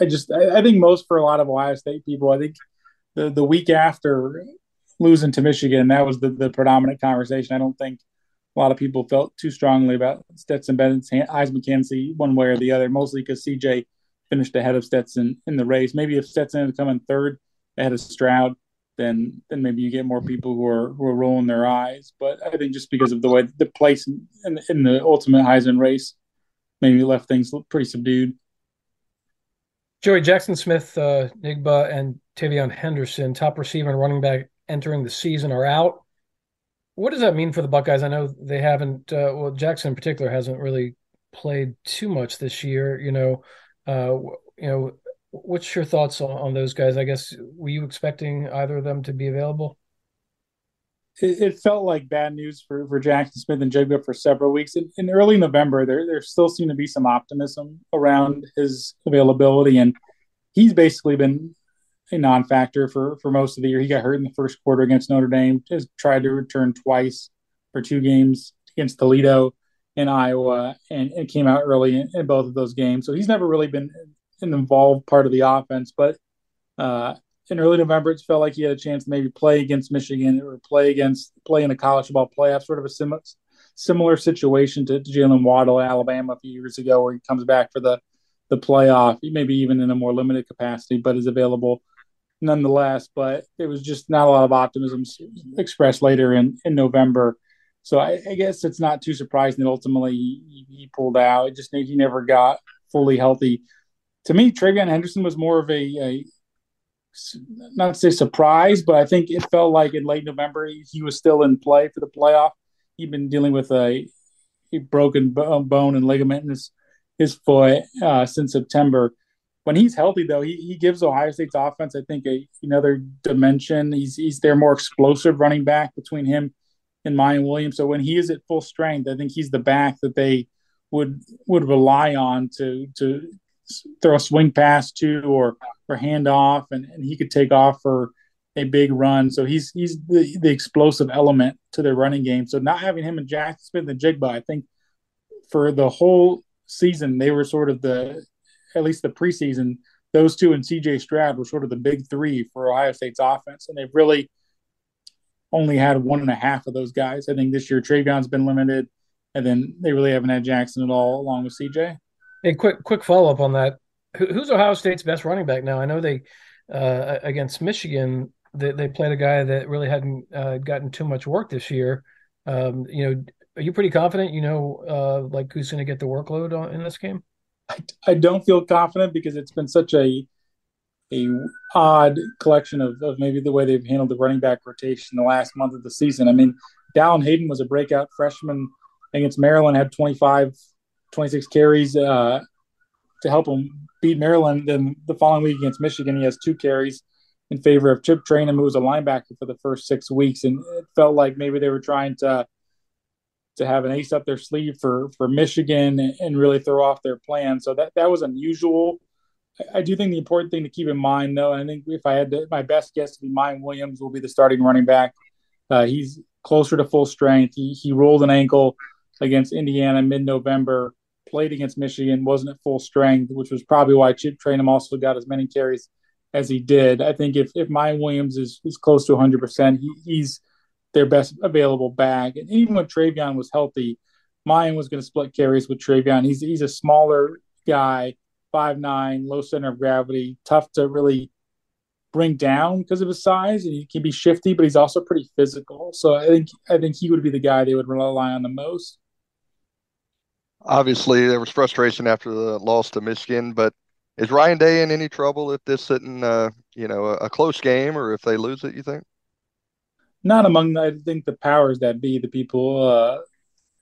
[0.00, 2.56] I just I, I, think most for a lot of Ohio State people, I think
[3.14, 4.44] the the week after
[4.98, 7.54] losing to Michigan, that was the the predominant conversation.
[7.54, 8.00] I don't think
[8.56, 12.56] a lot of people felt too strongly about Stetson Bennett's Heisman candidacy one way or
[12.56, 13.86] the other, mostly because CJ
[14.30, 15.94] finished ahead of Stetson in the race.
[15.94, 17.38] Maybe if Stetson had come in third
[17.78, 18.54] ahead of Stroud,
[18.98, 22.12] then then maybe you get more people who are who are rolling their eyes.
[22.20, 25.44] But I think just because of the way the place in, in, in the ultimate
[25.44, 26.14] Heisman race,
[26.80, 28.34] maybe left things pretty subdued.
[30.02, 35.10] Joey Jaxon Smith, uh, Njigba, and TreVeyon Henderson, top receiver and running back entering the
[35.10, 36.02] season, are out.
[36.96, 38.02] What does that mean for the Buckeyes?
[38.02, 39.12] I know they haven't.
[39.12, 40.96] Uh, well, Jaxon in particular hasn't really
[41.32, 43.00] played too much this year.
[43.00, 43.44] You know,
[43.86, 44.18] uh,
[44.58, 44.92] you know,
[45.30, 46.96] what's your thoughts on, on, those guys?
[46.96, 49.78] I guess were you expecting either of them to be available?
[51.20, 54.76] It, it felt like bad news for, for Jaxon Smith and Njigba for several weeks.
[54.76, 59.78] In, in, early November, there there still seemed to be some optimism around his availability,
[59.78, 59.94] and
[60.52, 61.54] he's basically been
[62.10, 63.80] a non-factor for for most of the year.
[63.80, 65.62] He got hurt in the first quarter against Notre Dame.
[65.70, 67.28] Has tried to return twice
[67.72, 69.54] for two games against Toledo
[69.96, 73.04] in Iowa and, and came out early in, in, both of those games.
[73.04, 73.90] So he's never really been
[74.40, 75.92] an involved part of the offense.
[75.94, 76.16] But
[76.78, 77.14] uh,
[77.50, 80.40] in early November, it felt like he had a chance to maybe play against Michigan
[80.40, 83.20] or play against play in a college football playoff, sort of a similar
[83.74, 87.70] similar situation to, to Jaylen Waddle, Alabama, a few years ago, where he comes back
[87.72, 87.98] for the
[88.48, 91.82] the playoff, maybe even in a more limited capacity, but is available
[92.42, 93.08] nonetheless.
[93.14, 95.04] But there was just not a lot of optimism
[95.56, 97.38] expressed later in, in November.
[97.82, 101.48] So I, I guess it's not too surprising that ultimately he, he pulled out.
[101.48, 102.58] It just he never got
[102.92, 103.62] fully healthy.
[104.26, 106.24] To me, TreVeyon Henderson was more of a, a
[107.74, 111.16] not to say surprise, but I think it felt like in late November he was
[111.16, 112.50] still in play for the playoff.
[112.96, 114.06] He'd been dealing with a,
[114.72, 116.70] a broken bone and ligament in his
[117.18, 119.14] his foot uh, since September.
[119.64, 123.92] When he's healthy, though, he, he gives Ohio State's offense, I think, a, another dimension.
[123.92, 126.54] He's he's their more explosive running back between him
[127.04, 127.76] and Miyan Williams.
[127.76, 130.48] So when he is at full strength, I think he's the back that they
[130.90, 133.30] would would rely on to to
[134.00, 135.56] throw a swing pass to or
[135.88, 138.10] or hand off, and, and he could take off for
[138.56, 139.30] a big run.
[139.30, 142.46] So he's he's the, the explosive element to their running game.
[142.46, 144.64] So not having him and Jaxon Smith-Njigba, I think
[145.50, 148.24] for the whole season, they were sort of the,
[148.74, 149.78] at least the preseason,
[150.12, 153.68] those two and CJ Stroud were sort of the big three for Ohio State's offense.
[153.68, 154.30] And they've really
[155.52, 157.28] only had one and a half of those guys.
[157.28, 158.88] I think this year TreVeyon's been limited,
[159.34, 161.98] and then they really haven't had Jaxon at all, along with CJ.
[162.42, 163.78] Hey, quick quick follow up on that.
[164.16, 165.80] Who's Ohio State's best running back now?
[165.80, 166.22] I know they
[166.72, 171.26] uh, against Michigan they, they played a guy that really hadn't uh, gotten too much
[171.26, 172.04] work this year.
[172.46, 173.24] Um, you know,
[173.56, 174.32] are you pretty confident?
[174.32, 177.22] You know, uh, like who's going to get the workload on, in this game?
[177.68, 180.26] I, I don't feel confident because it's been such a
[181.12, 181.28] a
[181.74, 185.52] odd collection of, of maybe the way they've handled the running back rotation the last
[185.54, 186.26] month of the season.
[186.26, 186.54] I mean,
[186.96, 188.66] Dallan Hayden was a breakout freshman
[189.12, 190.56] against Maryland, had 25,
[191.12, 192.40] 26 carries uh,
[193.22, 194.68] to help him beat Maryland.
[194.68, 197.02] Then the following week against Michigan, he has two carries
[197.50, 200.58] in favor of Chip Trayanum, who was a linebacker for the first six weeks, and
[200.78, 202.46] it felt like maybe they were trying to
[203.56, 207.18] to have an ace up their sleeve for for Michigan and really throw off their
[207.18, 207.60] plan.
[207.60, 208.98] So that that was unusual.
[209.74, 212.14] I, do think the important thing to keep in mind, though, I think if I
[212.14, 215.12] had to, my best guess to be Miyan Williams will be the starting running back.
[215.68, 217.54] Uh, he's closer to full strength.
[217.54, 218.76] He he rolled an ankle
[219.20, 220.94] against Indiana mid November.
[221.28, 225.16] Played against Michigan, wasn't at full strength, which was probably why Chip Trayanum also got
[225.16, 225.88] as many carries
[226.34, 227.00] as he did.
[227.00, 230.40] I think if if Miyan Williams is is close to 100, percent he's
[230.94, 232.36] their best available back.
[232.36, 233.98] And even when TreVeyon was healthy,
[234.46, 236.24] Miyan was going to split carries with TreVeyon.
[236.24, 238.16] He's he's a smaller guy,
[238.50, 241.30] five nine, low center of gravity, tough to really
[242.12, 245.28] bring down because of his size, and he can be shifty, but he's also pretty
[245.36, 245.90] physical.
[245.92, 248.48] So I think I think he would be the guy they would rely on the
[248.48, 248.98] most.
[250.64, 253.72] Obviously, there was frustration after the loss to Michigan, but
[254.18, 257.60] is Ryan Day in any trouble if this isn't, uh, you know, a, a, close
[257.60, 258.74] game or if they lose it?
[258.74, 259.04] You think?
[260.22, 262.82] Not among, I think, the powers that be, the people.
[262.82, 263.18] Uh,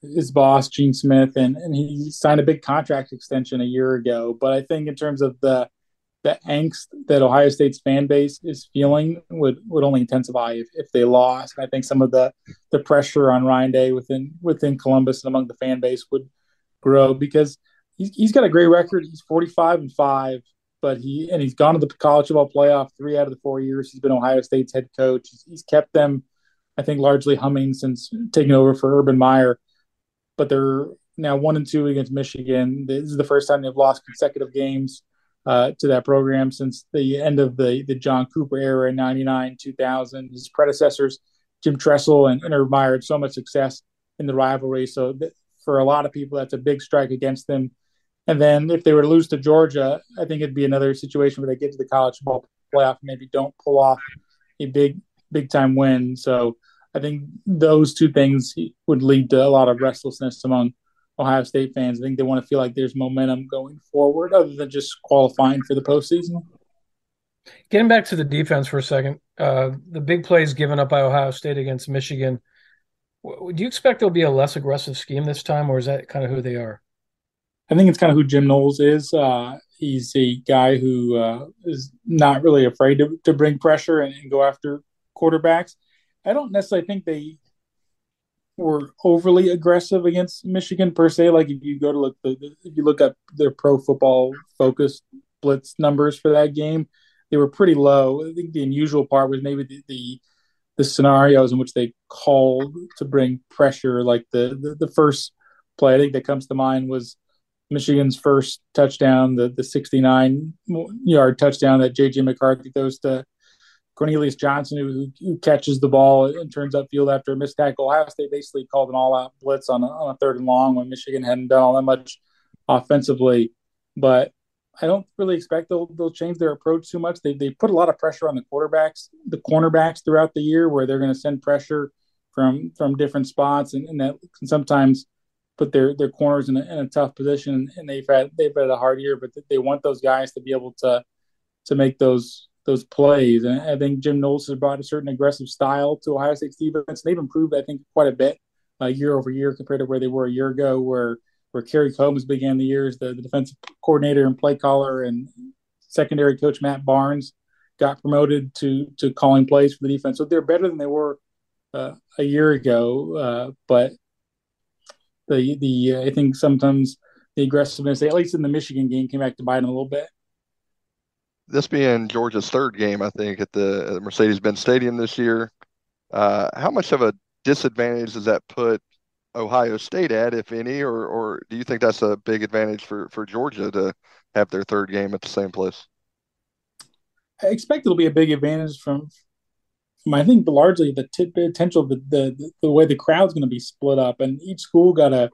[0.01, 4.35] his boss, Gene Smith, and and he signed a big contract extension a year ago.
[4.39, 5.69] But I think in terms of the
[6.23, 10.91] the angst that Ohio State's fan base is feeling would would only intensify if, if
[10.91, 11.55] they lost.
[11.57, 12.33] And I think some of the
[12.71, 16.29] the pressure on Ryan Day within within Columbus and among the fan base would
[16.81, 17.57] grow because
[17.97, 19.05] he's, he's got a great record.
[19.05, 20.41] He's 45 and 5,
[20.81, 23.59] but he and he's gone to the college football playoff three out of the four
[23.59, 23.91] years.
[23.91, 25.29] He's been Ohio State's head coach.
[25.29, 26.23] He's, he's kept them,
[26.77, 29.59] I think, largely humming since taking over for Urban Meyer.
[30.37, 32.85] But they're now one and two against Michigan.
[32.87, 35.03] This is the first time they've lost consecutive games
[35.45, 39.57] uh, to that program since the end of the, the John Cooper era in 99,
[39.59, 40.29] 2000.
[40.31, 41.19] His predecessors,
[41.63, 43.81] Jim Tressel and, and Urban Meyer, had so much success
[44.19, 44.87] in the rivalry.
[44.87, 47.71] So th- for a lot of people, that's a big strike against them
[48.27, 51.41] and then if they were to lose to Georgia, I think it'd be another situation
[51.41, 53.99] where they get to the college football playoff and maybe don't pull off
[54.59, 54.99] a big
[55.31, 56.15] big time win.
[56.15, 56.57] So
[56.93, 58.53] I think those two things
[58.87, 60.73] would lead to a lot of restlessness among
[61.17, 62.01] Ohio State fans.
[62.01, 65.61] I think they want to feel like there's momentum going forward other than just qualifying
[65.63, 66.45] for the postseason.
[67.69, 71.01] Getting back to the defense for a second, uh, the big plays given up by
[71.01, 72.39] Ohio State against Michigan.
[73.23, 76.25] Do you expect there'll be a less aggressive scheme this time, or is that kind
[76.25, 76.81] of who they are?
[77.69, 79.13] I think it's kind of who Jim Knowles is.
[79.13, 84.13] Uh, he's a guy who uh, is not really afraid to, to bring pressure and,
[84.13, 84.81] and, go after
[85.17, 85.75] quarterbacks.
[86.25, 87.37] I don't necessarily think they
[88.57, 91.29] were overly aggressive against Michigan per se.
[91.29, 95.03] Like if you go to look, the, if you look at their pro football focused
[95.41, 96.89] blitz numbers for that game,
[97.29, 98.29] they were pretty low.
[98.29, 100.19] I think the unusual part was maybe the, the
[100.81, 105.31] the scenarios in which they called to bring pressure, like the, the, the first
[105.77, 107.17] play I think that comes to mind was
[107.69, 110.53] Michigan's first touchdown, the the 69
[111.05, 113.23] yard touchdown that JJ McCarthy throws to
[113.95, 117.89] Cornelius Johnson, who, who catches the ball and turns upfield after a missed tackle.
[117.89, 120.89] Ohio State basically called an all-out blitz on a, on a third and long when
[120.89, 122.19] Michigan hadn't done all that much
[122.67, 123.53] offensively.
[123.95, 124.31] But
[124.81, 127.21] I don't really expect they'll they'll change their approach too much.
[127.21, 130.69] They they put a lot of pressure on the quarterbacks, the cornerbacks throughout the year,
[130.69, 131.91] where they're going to send pressure
[132.33, 135.05] from from different spots, and, and that can sometimes
[135.57, 137.69] put their their corners in a, in a tough position.
[137.77, 140.51] And they've had they've had a hard year, but they want those guys to be
[140.51, 141.03] able to
[141.65, 143.43] to make those those plays.
[143.43, 146.85] And I think Jim Knowles has brought a certain aggressive style to Ohio State's defense.
[146.87, 148.37] And they've improved, I think, quite a bit
[148.81, 151.17] uh, year over year compared to where they were a year ago, where
[151.51, 155.27] where Kerry Coombs began the year as the, the defensive coordinator and play caller, and
[155.79, 157.33] secondary coach Matt Barnes
[157.79, 160.17] got promoted to to calling plays for the defense.
[160.17, 161.19] So they're better than they were
[161.73, 163.17] uh, a year ago.
[163.17, 163.91] Uh, but
[165.27, 166.97] the the uh, I think sometimes
[167.35, 169.87] the aggressiveness, at least in the Michigan game, came back to bite them a little
[169.87, 170.07] bit.
[171.47, 175.51] This being Georgia's third game, I think, at the Mercedes-Benz Stadium this year,
[176.13, 178.81] uh, how much of a disadvantage does that put
[179.35, 183.09] Ohio State at, if any, or or do you think that's a big advantage for
[183.09, 183.93] for Georgia to
[184.35, 185.87] have their third game at the same place?
[187.41, 189.09] I expect it'll be a big advantage from,
[190.03, 193.47] from I think largely the t- potential the, the the way the crowd's going to
[193.47, 195.29] be split up, and each school got a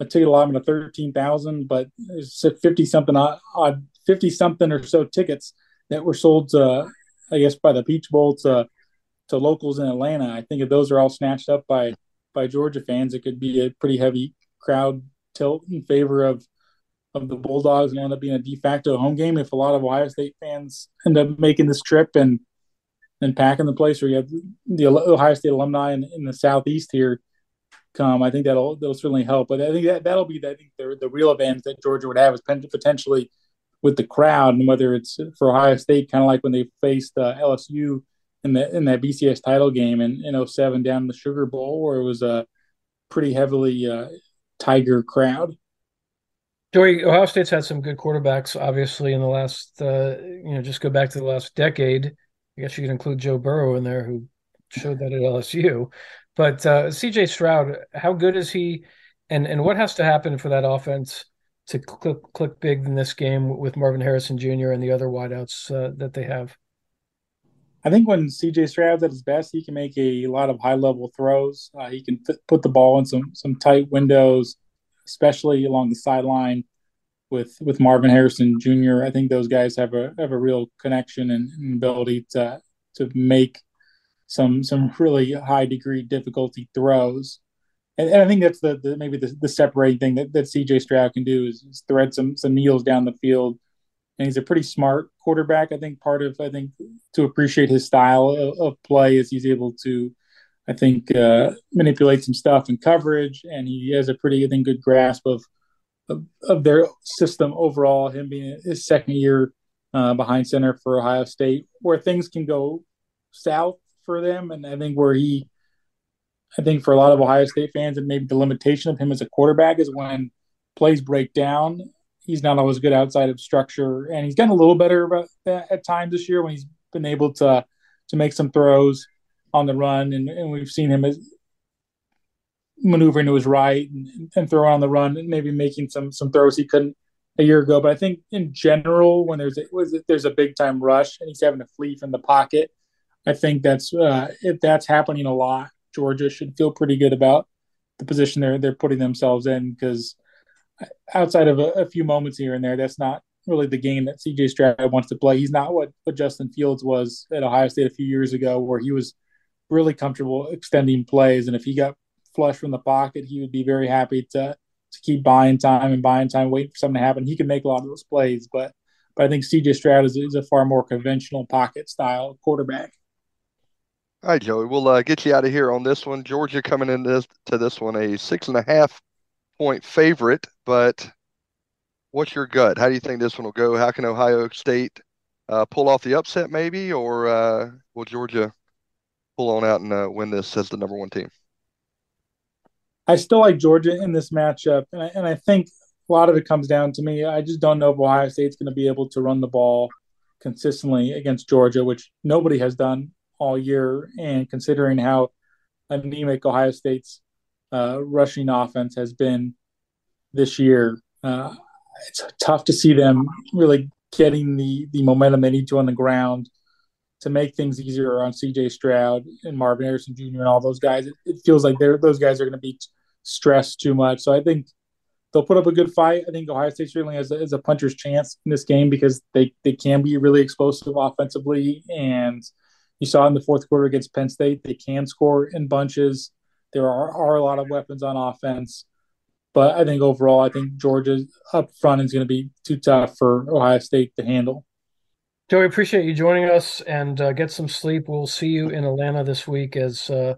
[0.00, 5.04] a ticket allotment of thirteen thousand, but it's fifty something odd, fifty something or so
[5.04, 5.54] tickets
[5.90, 6.88] that were sold to,
[7.30, 8.66] I guess, by the Peach Bowl to
[9.28, 10.32] to locals in Atlanta.
[10.32, 11.94] I think if those are all snatched up by
[12.34, 15.02] by Georgia fans, it could be a pretty heavy crowd
[15.34, 16.46] tilt in favor of
[17.14, 19.74] of the Bulldogs and end up being a de facto home game if a lot
[19.74, 22.40] of Ohio State fans end up making this trip and
[23.20, 24.28] and packing the place, or you have
[24.66, 27.20] the Ohio State alumni in, in the southeast here
[27.94, 28.22] come.
[28.22, 29.48] I think that'll that'll certainly help.
[29.48, 32.18] But I think that that'll be I think the the real advantage that Georgia would
[32.18, 33.30] have is potentially
[33.82, 37.16] with the crowd, and whether it's for Ohio State, kind of like when they faced
[37.18, 38.02] uh, LSU
[38.44, 41.82] in the in that BCS title game in, in 07 down in the Sugar Bowl,
[41.82, 42.46] where it was a
[43.08, 44.08] pretty heavily uh,
[44.58, 45.56] Tiger crowd.
[46.72, 50.80] Joey, Ohio State's had some good quarterbacks, obviously, in the last, uh, you know, just
[50.80, 52.06] go back to the last decade.
[52.56, 54.26] I guess you could include Joe Burrow in there, who
[54.70, 55.92] showed that at LSU.
[56.34, 58.86] But uh, CJ Stroud, how good is he?
[59.28, 61.26] And and what has to happen for that offense
[61.68, 64.72] to click, click big in this game with Marvin Harrison Jr.
[64.72, 66.56] and the other wideouts uh, that they have?
[67.84, 70.74] I think when CJ Stroud's at his best, he can make a lot of high
[70.74, 71.70] level throws.
[71.78, 74.56] Uh, he can th- put the ball in some some tight windows,
[75.06, 76.64] especially along the sideline
[77.30, 79.02] with with Marvin Harrison Jr.
[79.02, 82.60] I think those guys have a have a real connection and, and ability to
[82.96, 83.60] to make
[84.28, 87.40] some some really high degree difficulty throws.
[87.98, 90.80] And, and I think that's the, the maybe the, the, separating thing that, that CJ
[90.80, 93.58] Stroud can do is, is thread some some needles down the field
[94.18, 95.72] and he's a pretty smart quarterback.
[95.72, 96.70] I think part of I think
[97.14, 100.12] to appreciate his style of, of play is he's able to,
[100.68, 104.66] I think, uh, manipulate some stuff in coverage, and he has a pretty I think
[104.66, 105.44] good grasp of
[106.08, 108.08] of, of their system overall.
[108.08, 109.52] Him being his second year
[109.94, 112.84] uh, behind center for Ohio State, where things can go
[113.30, 115.48] south for them, and I think where he.
[116.58, 119.10] I think for a lot of Ohio State fans, and maybe the limitation of him
[119.10, 120.30] as a quarterback is when
[120.76, 121.80] plays break down
[122.24, 125.08] he's not always good outside of structure, and he's gotten a little better
[125.46, 127.64] at times this year when he's been able to
[128.08, 129.06] to make some throws
[129.54, 131.18] on the run, and, and we've seen him as
[132.78, 136.30] maneuvering to his right and, and throwing on the run, and maybe making some some
[136.30, 136.96] throws he couldn't
[137.38, 137.80] a year ago.
[137.80, 139.64] But I think in general, when there's a,
[140.08, 142.70] there's a big time rush and he's having to flee from the pocket,
[143.26, 147.48] I think that's uh, if that's happening a lot, Georgia should feel pretty good about
[147.98, 150.16] the position they're they're putting themselves in because
[151.14, 154.20] outside of a, a, few moments here and there, that's not really the game that
[154.20, 155.38] CJ Stroud wants to play.
[155.38, 158.78] He's not what, what Justin Fields was at Ohio State a few years ago, where
[158.78, 159.14] he was
[159.70, 161.46] really comfortable extending plays.
[161.46, 161.96] And if he got
[162.34, 164.56] flush from the pocket, he would be very happy to
[164.92, 167.26] to keep buying time and buying time, waiting for something to happen.
[167.26, 168.72] He can make a lot of those plays, but
[169.16, 172.92] but I think CJ Stroud is, is a far more conventional pocket style quarterback.
[174.22, 176.22] All right, Joey, we'll uh, get you out of here on this one.
[176.22, 179.00] Georgia coming into this, to this one a six and a half
[179.62, 181.08] point favorite, but
[182.10, 182.78] what's your gut?
[182.78, 183.76] How do you think this one will go?
[183.76, 184.98] How can Ohio State
[185.48, 188.52] uh, pull off the upset, maybe, or uh, will Georgia
[189.36, 191.28] pull on out and uh, win this as the number one team?
[193.06, 195.68] I still like Georgia in this matchup, and I, and I think
[196.08, 197.24] a lot of it comes down to me.
[197.24, 199.90] I just don't know if Ohio State's going to be able to run the ball
[200.40, 204.10] consistently against Georgia, which nobody has done all year.
[204.18, 205.30] And considering how
[205.88, 207.20] anemic Ohio State's
[207.72, 209.54] uh, rushing offense has been
[210.32, 210.98] this year.
[211.22, 211.54] Uh,
[212.08, 215.92] it's tough to see them really getting the the momentum they need to on the
[215.92, 216.48] ground
[217.20, 218.68] to make things easier on C.J.
[218.70, 220.40] Stroud and Marvin Harrison Jr.
[220.40, 221.06] and all those guys.
[221.06, 222.78] It, it feels like they're those guys are going to be
[223.22, 224.20] stressed too much.
[224.20, 224.66] So I think
[225.32, 226.24] they'll put up a good fight.
[226.28, 229.22] I think Ohio State certainly has a, has a puncher's chance in this game because
[229.34, 232.42] they they can be really explosive offensively, and
[233.00, 236.32] you saw in the fourth quarter against Penn State they can score in bunches.
[236.72, 238.84] There are, are a lot of weapons on offense.
[239.54, 241.20] But I think overall, I think Georgia
[241.52, 244.64] up front is going to be too tough for Ohio State to handle.
[245.50, 248.08] Joey, appreciate you joining us and uh, get some sleep.
[248.08, 250.36] We'll see you in Atlanta this week as uh,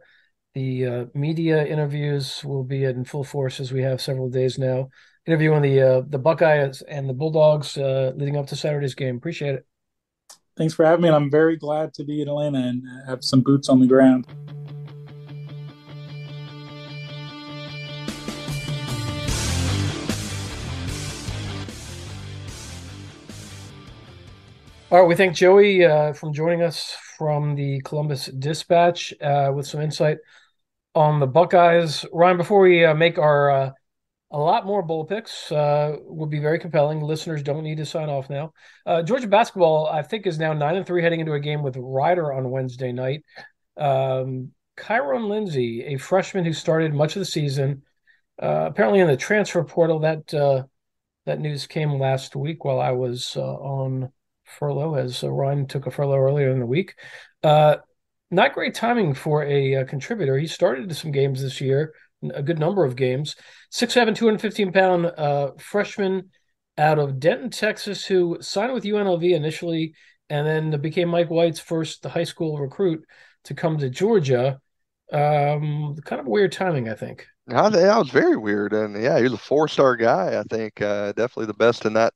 [0.54, 4.88] the uh, media interviews will be in full force as we have several days now.
[5.26, 9.16] Interviewing the uh, the Buckeyes and the Bulldogs uh, leading up to Saturday's game.
[9.16, 9.66] Appreciate it.
[10.56, 11.08] Thanks for having me.
[11.08, 14.26] And I'm very glad to be in Atlanta and have some boots on the ground.
[24.94, 29.66] All right, we thank Joey uh, from joining us from the Columbus Dispatch uh, with
[29.66, 30.18] some insight
[30.94, 32.06] on the Buckeyes.
[32.12, 33.70] Ryan, before we uh, make our uh,
[34.30, 37.00] a lot more bowl picks, uh, would be very compelling.
[37.00, 38.52] Listeners don't need to sign off now.
[38.86, 41.76] Uh, Georgia basketball, I think, is now nine and three heading into a game with
[41.76, 43.24] Rider on Wednesday night.
[43.76, 47.82] Um, KyeRon Lindsay, a freshman who started much of the season,
[48.38, 49.98] apparently in the transfer portal.
[49.98, 50.28] That
[51.26, 54.12] that news came last week while I was on
[54.44, 56.94] furlough as Ryan took a furlough earlier in the week.
[57.42, 57.76] Uh,
[58.30, 60.38] not great timing for a, uh, contributor.
[60.38, 61.94] He started some games this year,
[62.34, 63.36] a good number of games.
[63.70, 66.30] 6'7, 215 pound uh, freshman
[66.76, 69.94] out of Denton, Texas, who signed with UNLV initially
[70.30, 73.04] and then became Mike White's first high school recruit
[73.44, 74.58] to come to Georgia.
[75.12, 77.26] Um, kind of weird timing, I think.
[77.46, 80.40] Yeah, that was very weird, and yeah, he was a four-star guy.
[80.40, 82.14] I think uh, definitely the best in that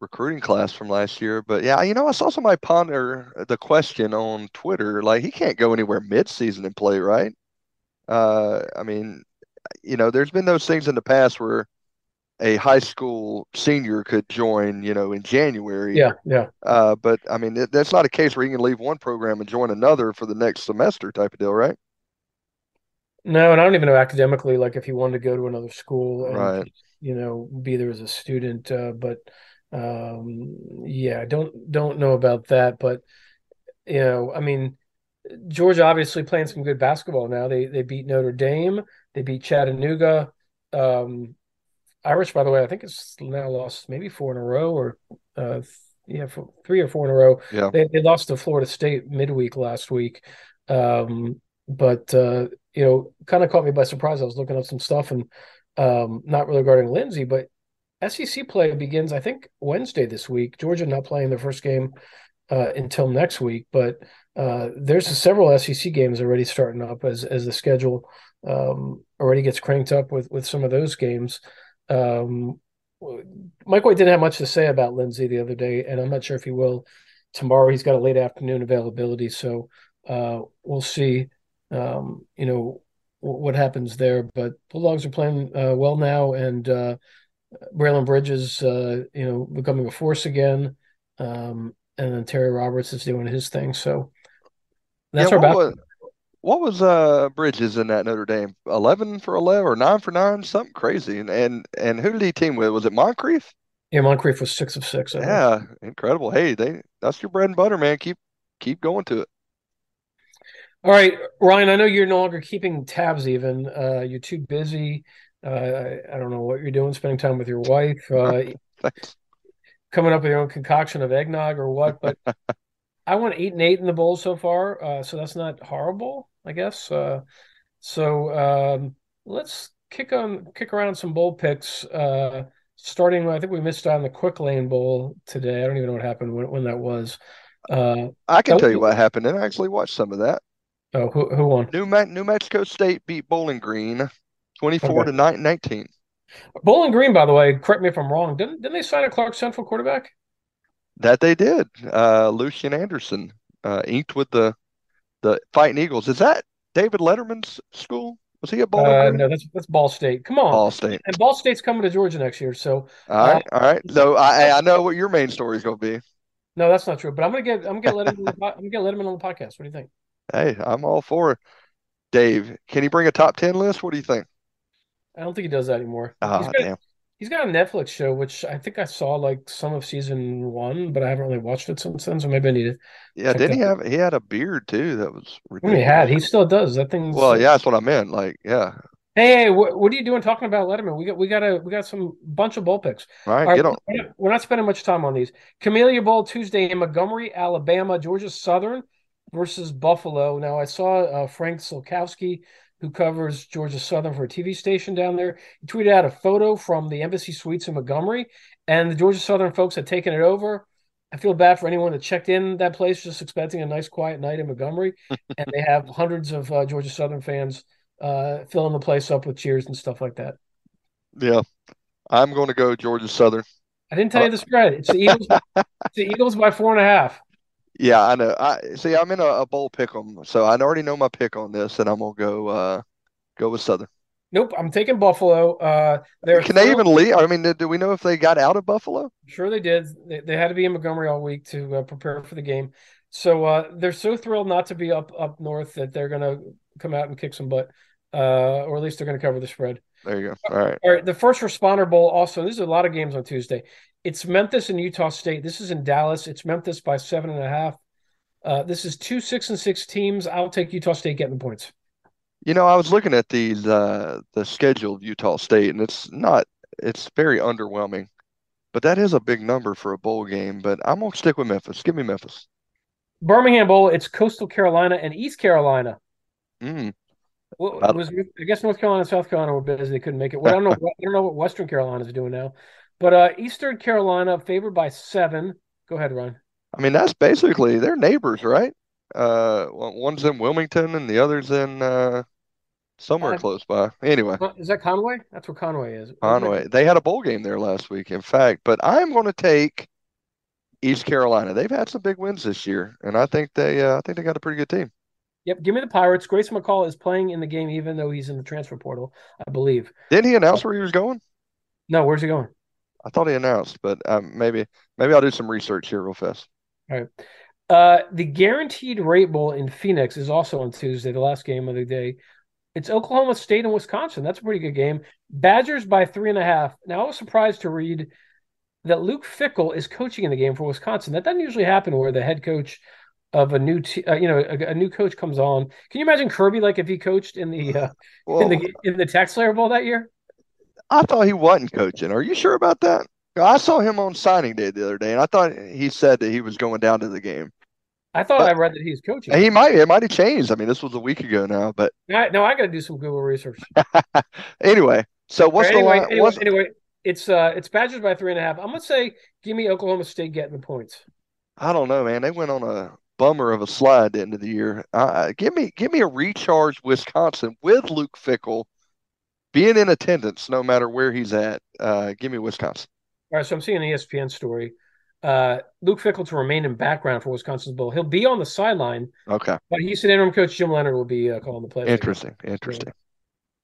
[0.00, 1.42] recruiting class from last year.
[1.42, 5.02] But yeah, you know, I saw somebody ponder the question on Twitter.
[5.02, 7.32] Like, he can't go anywhere mid-season and play, right?
[8.08, 9.22] Uh, I mean,
[9.82, 11.66] you know, there's been those things in the past where
[12.40, 15.96] a high school senior could join, you know, in January.
[15.96, 16.48] Yeah, yeah.
[16.62, 19.40] Uh, but I mean, it, that's not a case where you can leave one program
[19.40, 21.76] and join another for the next semester type of deal, right?
[23.24, 25.70] No, and I don't even know academically, like if you wanted to go to another
[25.70, 26.72] school and, right.
[27.00, 28.70] you know, be there as a student.
[28.70, 29.16] Uh, but
[29.72, 33.00] um, yeah, I don't don't know about that, but
[33.86, 34.76] you know, I mean,
[35.48, 37.48] Georgia obviously playing some good basketball now.
[37.48, 38.82] They they beat Notre Dame,
[39.14, 40.30] they beat Chattanooga.
[40.72, 41.34] Um,
[42.04, 44.96] Irish, by the way, I think it's now lost maybe four in a row, or
[45.36, 45.62] uh,
[46.06, 47.40] yeah, four, three or four in a row.
[47.52, 50.24] Yeah, they, they lost to Florida State midweek last week.
[50.68, 54.22] Um, but uh, you know, kind of caught me by surprise.
[54.22, 55.24] I was looking up some stuff and
[55.76, 57.48] um, not really regarding Lindsay, but
[58.08, 60.58] SEC play begins, I think, Wednesday this week.
[60.58, 61.92] Georgia not playing their first game
[62.50, 63.98] uh, until next week, but
[64.36, 68.08] uh, there's several SEC games already starting up as as the schedule
[68.46, 71.40] um, already gets cranked up with with some of those games.
[71.88, 72.60] Um,
[73.66, 76.24] Mike White didn't have much to say about Lindsay the other day, and I'm not
[76.24, 76.86] sure if he will
[77.32, 77.70] tomorrow.
[77.70, 79.68] He's got a late afternoon availability, so
[80.08, 81.26] uh, we'll see.
[81.70, 82.82] Um, you know
[83.20, 86.96] what happens there, but Bulldogs are playing uh, well now, and uh,
[87.74, 90.76] Braelen Bridges, uh, you know, becoming a force again,
[91.18, 93.74] um, and then Terry Roberts is doing his thing.
[93.74, 94.12] So
[95.12, 95.74] that's yeah, our what was,
[96.40, 98.54] what was uh, Bridges in that Notre Dame?
[98.66, 100.42] Eleven for eleven or nine for nine?
[100.42, 101.18] Something crazy.
[101.18, 102.70] And and and who did he team with?
[102.70, 103.52] Was it Moncrieffe?
[103.90, 105.14] Yeah, Moncrieffe was six of six.
[105.14, 105.70] I yeah, think.
[105.82, 106.30] incredible.
[106.30, 107.98] Hey, they that's your bread and butter, man.
[107.98, 108.18] Keep
[108.60, 109.28] keep going to it.
[110.84, 111.68] All right, Ryan.
[111.68, 113.28] I know you're no longer keeping tabs.
[113.28, 115.04] Even uh, you're too busy.
[115.46, 118.42] Uh, I don't know what you're doing, spending time with your wife, uh,
[119.92, 122.00] coming up with your own concoction of eggnog or what.
[122.00, 122.18] But
[123.06, 126.28] I went eight and eight in the bowl so far, uh, so that's not horrible,
[126.44, 126.90] I guess.
[126.90, 127.20] Uh,
[127.78, 131.84] so um, let's kick on, kick around some bowl picks.
[131.84, 135.62] Uh, starting, I think we missed on the Quick Lane Bowl today.
[135.62, 137.18] I don't even know what happened when, when that was.
[137.70, 140.42] Uh, I can tell you what happened, and I actually watched some of that.
[140.92, 141.68] Oh, who, who won?
[141.72, 144.10] New, New Mexico State beat Bowling Green
[144.60, 145.10] 24 okay.
[145.10, 145.86] to 19.
[146.62, 148.36] Bowling Green, by the way, correct me if I'm wrong.
[148.36, 150.10] Didn't didn't they sign a Clark Central quarterback?
[150.98, 151.68] That they did.
[151.84, 153.32] Uh, Lucian Anderson
[153.64, 154.54] uh, inked with the
[155.22, 156.08] the Fighting Eagles.
[156.08, 156.44] Is that
[156.74, 158.18] David Letterman's school?
[158.42, 159.18] Was he at Bowling uh, Green?
[159.18, 160.24] No, that's that's Ball State.
[160.24, 161.00] Come on, Ball State.
[161.06, 162.54] And Ball State's coming to Georgia next year.
[162.54, 163.82] So all right, uh, all right.
[163.90, 166.00] So I I know what your main story is going to be.
[166.56, 167.12] No, that's not true.
[167.12, 169.58] But I'm gonna get I'm gonna let him I'm gonna get Letterman on the podcast.
[169.58, 169.90] What do you think?
[170.32, 171.38] Hey, I'm all for it.
[172.12, 173.82] Dave, can he bring a top ten list?
[173.82, 174.26] What do you think?
[175.16, 176.14] I don't think he does that anymore.
[176.22, 176.76] Oh, he's got, damn.
[177.18, 180.92] He's got a Netflix show, which I think I saw like some of season one,
[180.92, 182.20] but I haven't really watched it since then.
[182.20, 182.76] So maybe I need to.
[183.14, 183.84] Yeah, didn't he have?
[183.86, 184.96] He had a beard too.
[184.96, 186.10] That was mean, he had.
[186.10, 186.74] He still does.
[186.74, 187.12] That thing.
[187.12, 188.10] Well, yeah, that's what I meant.
[188.10, 188.72] Like, yeah.
[189.14, 190.98] Hey, hey, what, what are you doing talking about Letterman?
[190.98, 193.06] We got we got a we got some bunch of bowl picks.
[193.26, 193.76] All right, All right, get on.
[193.88, 195.32] we're not- we're not spending much time on these.
[195.62, 198.82] Camellia Bowl Tuesday in Montgomery, Alabama, Georgia Southern
[199.32, 200.38] versus Buffalo.
[200.38, 202.42] Now, I saw uh, Frank Solkowski,
[202.80, 205.38] who covers Georgia Southern for a TV station down there.
[205.60, 208.26] He tweeted out a photo from the Embassy Suites in Montgomery,
[208.68, 210.66] and the Georgia Southern folks had taken it over.
[211.12, 214.20] I feel bad for anyone that checked in that place just expecting a nice, quiet
[214.20, 214.94] night in Montgomery,
[215.38, 217.64] and they have hundreds of uh, Georgia Southern fans
[218.00, 220.34] uh, filling the place up with cheers and stuff like that.
[221.18, 221.42] Yeah,
[222.10, 223.44] I'm going to go Georgia Southern.
[223.90, 224.74] I didn't tell you the spread.
[224.74, 225.26] It's the Eagles.
[225.56, 227.20] it's the Eagles by four and a half.
[227.78, 228.34] Yeah, I know.
[228.38, 228.96] I see.
[228.96, 231.78] I'm in a, a bowl pick 'em, so I already know my pick on this,
[231.78, 232.82] and I'm gonna go uh
[233.38, 233.88] go with Southern.
[234.32, 235.56] Nope, I'm taking Buffalo.
[235.56, 237.14] Uh, they're Can they even leave?
[237.14, 239.10] I mean, do- we know if they got out of Buffalo?
[239.26, 239.86] Sure, they did.
[240.08, 242.72] They, they had to be in Montgomery all week to uh, prepare for the game.
[243.10, 246.40] So uh, they're so thrilled not to be up up north that they're going to
[246.78, 247.70] come out and kick some butt,
[248.12, 249.80] uh, or at least they're going to cover the spread.
[250.06, 250.34] There you go.
[250.54, 250.78] All right.
[250.84, 252.42] All right, the first responder bowl also.
[252.42, 253.64] There's a lot of games on Tuesday.
[254.04, 255.42] It's Memphis and Utah State.
[255.42, 256.28] This is in Dallas.
[256.28, 257.76] It's Memphis by seven and a half.
[258.44, 260.28] Uh, this is two six and six teams.
[260.28, 261.72] I'll take Utah State getting the points.
[262.44, 266.46] You know, I was looking at uh the schedule of Utah State, and it's not.
[266.78, 268.06] It's very underwhelming,
[268.72, 270.60] but that is a big number for a bowl game.
[270.60, 271.82] But I'm gonna stick with Memphis.
[271.82, 272.46] Give me Memphis.
[273.20, 273.88] Birmingham Bowl.
[273.88, 275.98] It's Coastal Carolina and East Carolina.
[276.62, 276.94] Mm.
[277.58, 280.40] Well, was I guess North Carolina and South Carolina were busy; they couldn't make it.
[280.40, 280.70] Well, I don't know.
[280.78, 282.54] what- I don't know what Western Carolina is doing now,
[282.98, 285.54] but uh, Eastern Carolina favored by seven.
[285.88, 286.36] Go ahead, Ron.
[286.76, 288.72] I mean, that's basically they're neighbors, right?
[289.14, 292.24] Uh, one's in Wilmington and the other's in uh
[292.98, 293.90] somewhere Uh, close by.
[294.02, 295.18] Anyway, Is that Conway?
[295.32, 296.12] That's where Conway is.
[296.22, 296.66] Conway.
[296.68, 298.62] They had a bowl game there last week, in fact.
[298.64, 299.86] But I'm going to take
[300.82, 301.54] East Carolina.
[301.54, 304.22] They've had some big wins this year, and I think they uh, I think they
[304.24, 304.92] got a pretty good team.
[305.46, 305.62] Yep.
[305.62, 306.26] Give me the Pirates.
[306.26, 309.14] Grayson McCall is playing in the game, even though he's in the transfer portal,
[309.46, 309.92] I believe.
[310.10, 311.20] Didn't he announce where he was going?
[311.88, 312.48] No, where's he going?
[313.04, 314.66] I thought he announced, but um, maybe
[314.98, 316.48] maybe I'll do some research here real fast.
[317.70, 321.76] Uh, the Guaranteed Rate Bowl in Phoenix is also on Tuesday, the last game of
[321.76, 322.16] the day.
[322.74, 324.24] It's Oklahoma State and Wisconsin.
[324.24, 325.00] That's a pretty good game.
[325.30, 326.74] Badgers by three and a half.
[326.86, 328.08] Now, I was surprised to read
[328.84, 331.12] that Luke Fickell is coaching in the game for Wisconsin.
[331.12, 332.80] That doesn't usually happen where the head coach
[333.32, 335.64] of a new, te- uh, you know, a, a new coach comes on.
[335.90, 337.88] Can you imagine Kirby like if he coached in the uh,
[338.26, 340.10] Well, in the in the Tax Slayer Bowl that year?
[340.90, 342.12] I thought he wasn't coaching.
[342.12, 343.06] Are you sure about that?
[343.36, 346.30] I saw him on signing day the other day, and I thought he said that
[346.30, 347.52] he was going down to the game.
[348.14, 349.36] I thought But- I read that he's coaching.
[349.36, 350.50] He might it might have changed.
[350.50, 352.80] I mean, this was a week ago now, but Now, now I got to do
[352.80, 353.58] some Google research.
[354.62, 355.04] anyway.
[355.28, 356.68] So what's anyway, the anyway, What's, anyway,
[357.04, 358.58] it's uh, it's Badgers by three and a half.
[358.58, 361.04] I'm gonna say, give me Oklahoma State getting the points.
[361.58, 362.22] I don't know, man.
[362.22, 364.84] They went on a bummer of a slide at the end of the year.
[364.92, 368.64] Uh, give me give me a recharge Wisconsin with Luke Fickell
[369.52, 371.62] being in attendance no matter where he's at.
[371.80, 372.86] Uh, give me Wisconsin.
[373.32, 374.74] All right, so I'm seeing an ESPN story.
[375.22, 377.90] Uh, Luke Fickell to remain in background for Wisconsin's bowl.
[377.90, 381.30] He'll be on the sideline, Okay, but he said interim coach Jim Leonhard will be
[381.30, 381.88] uh, calling the plays.
[381.88, 382.92] interesting, interesting.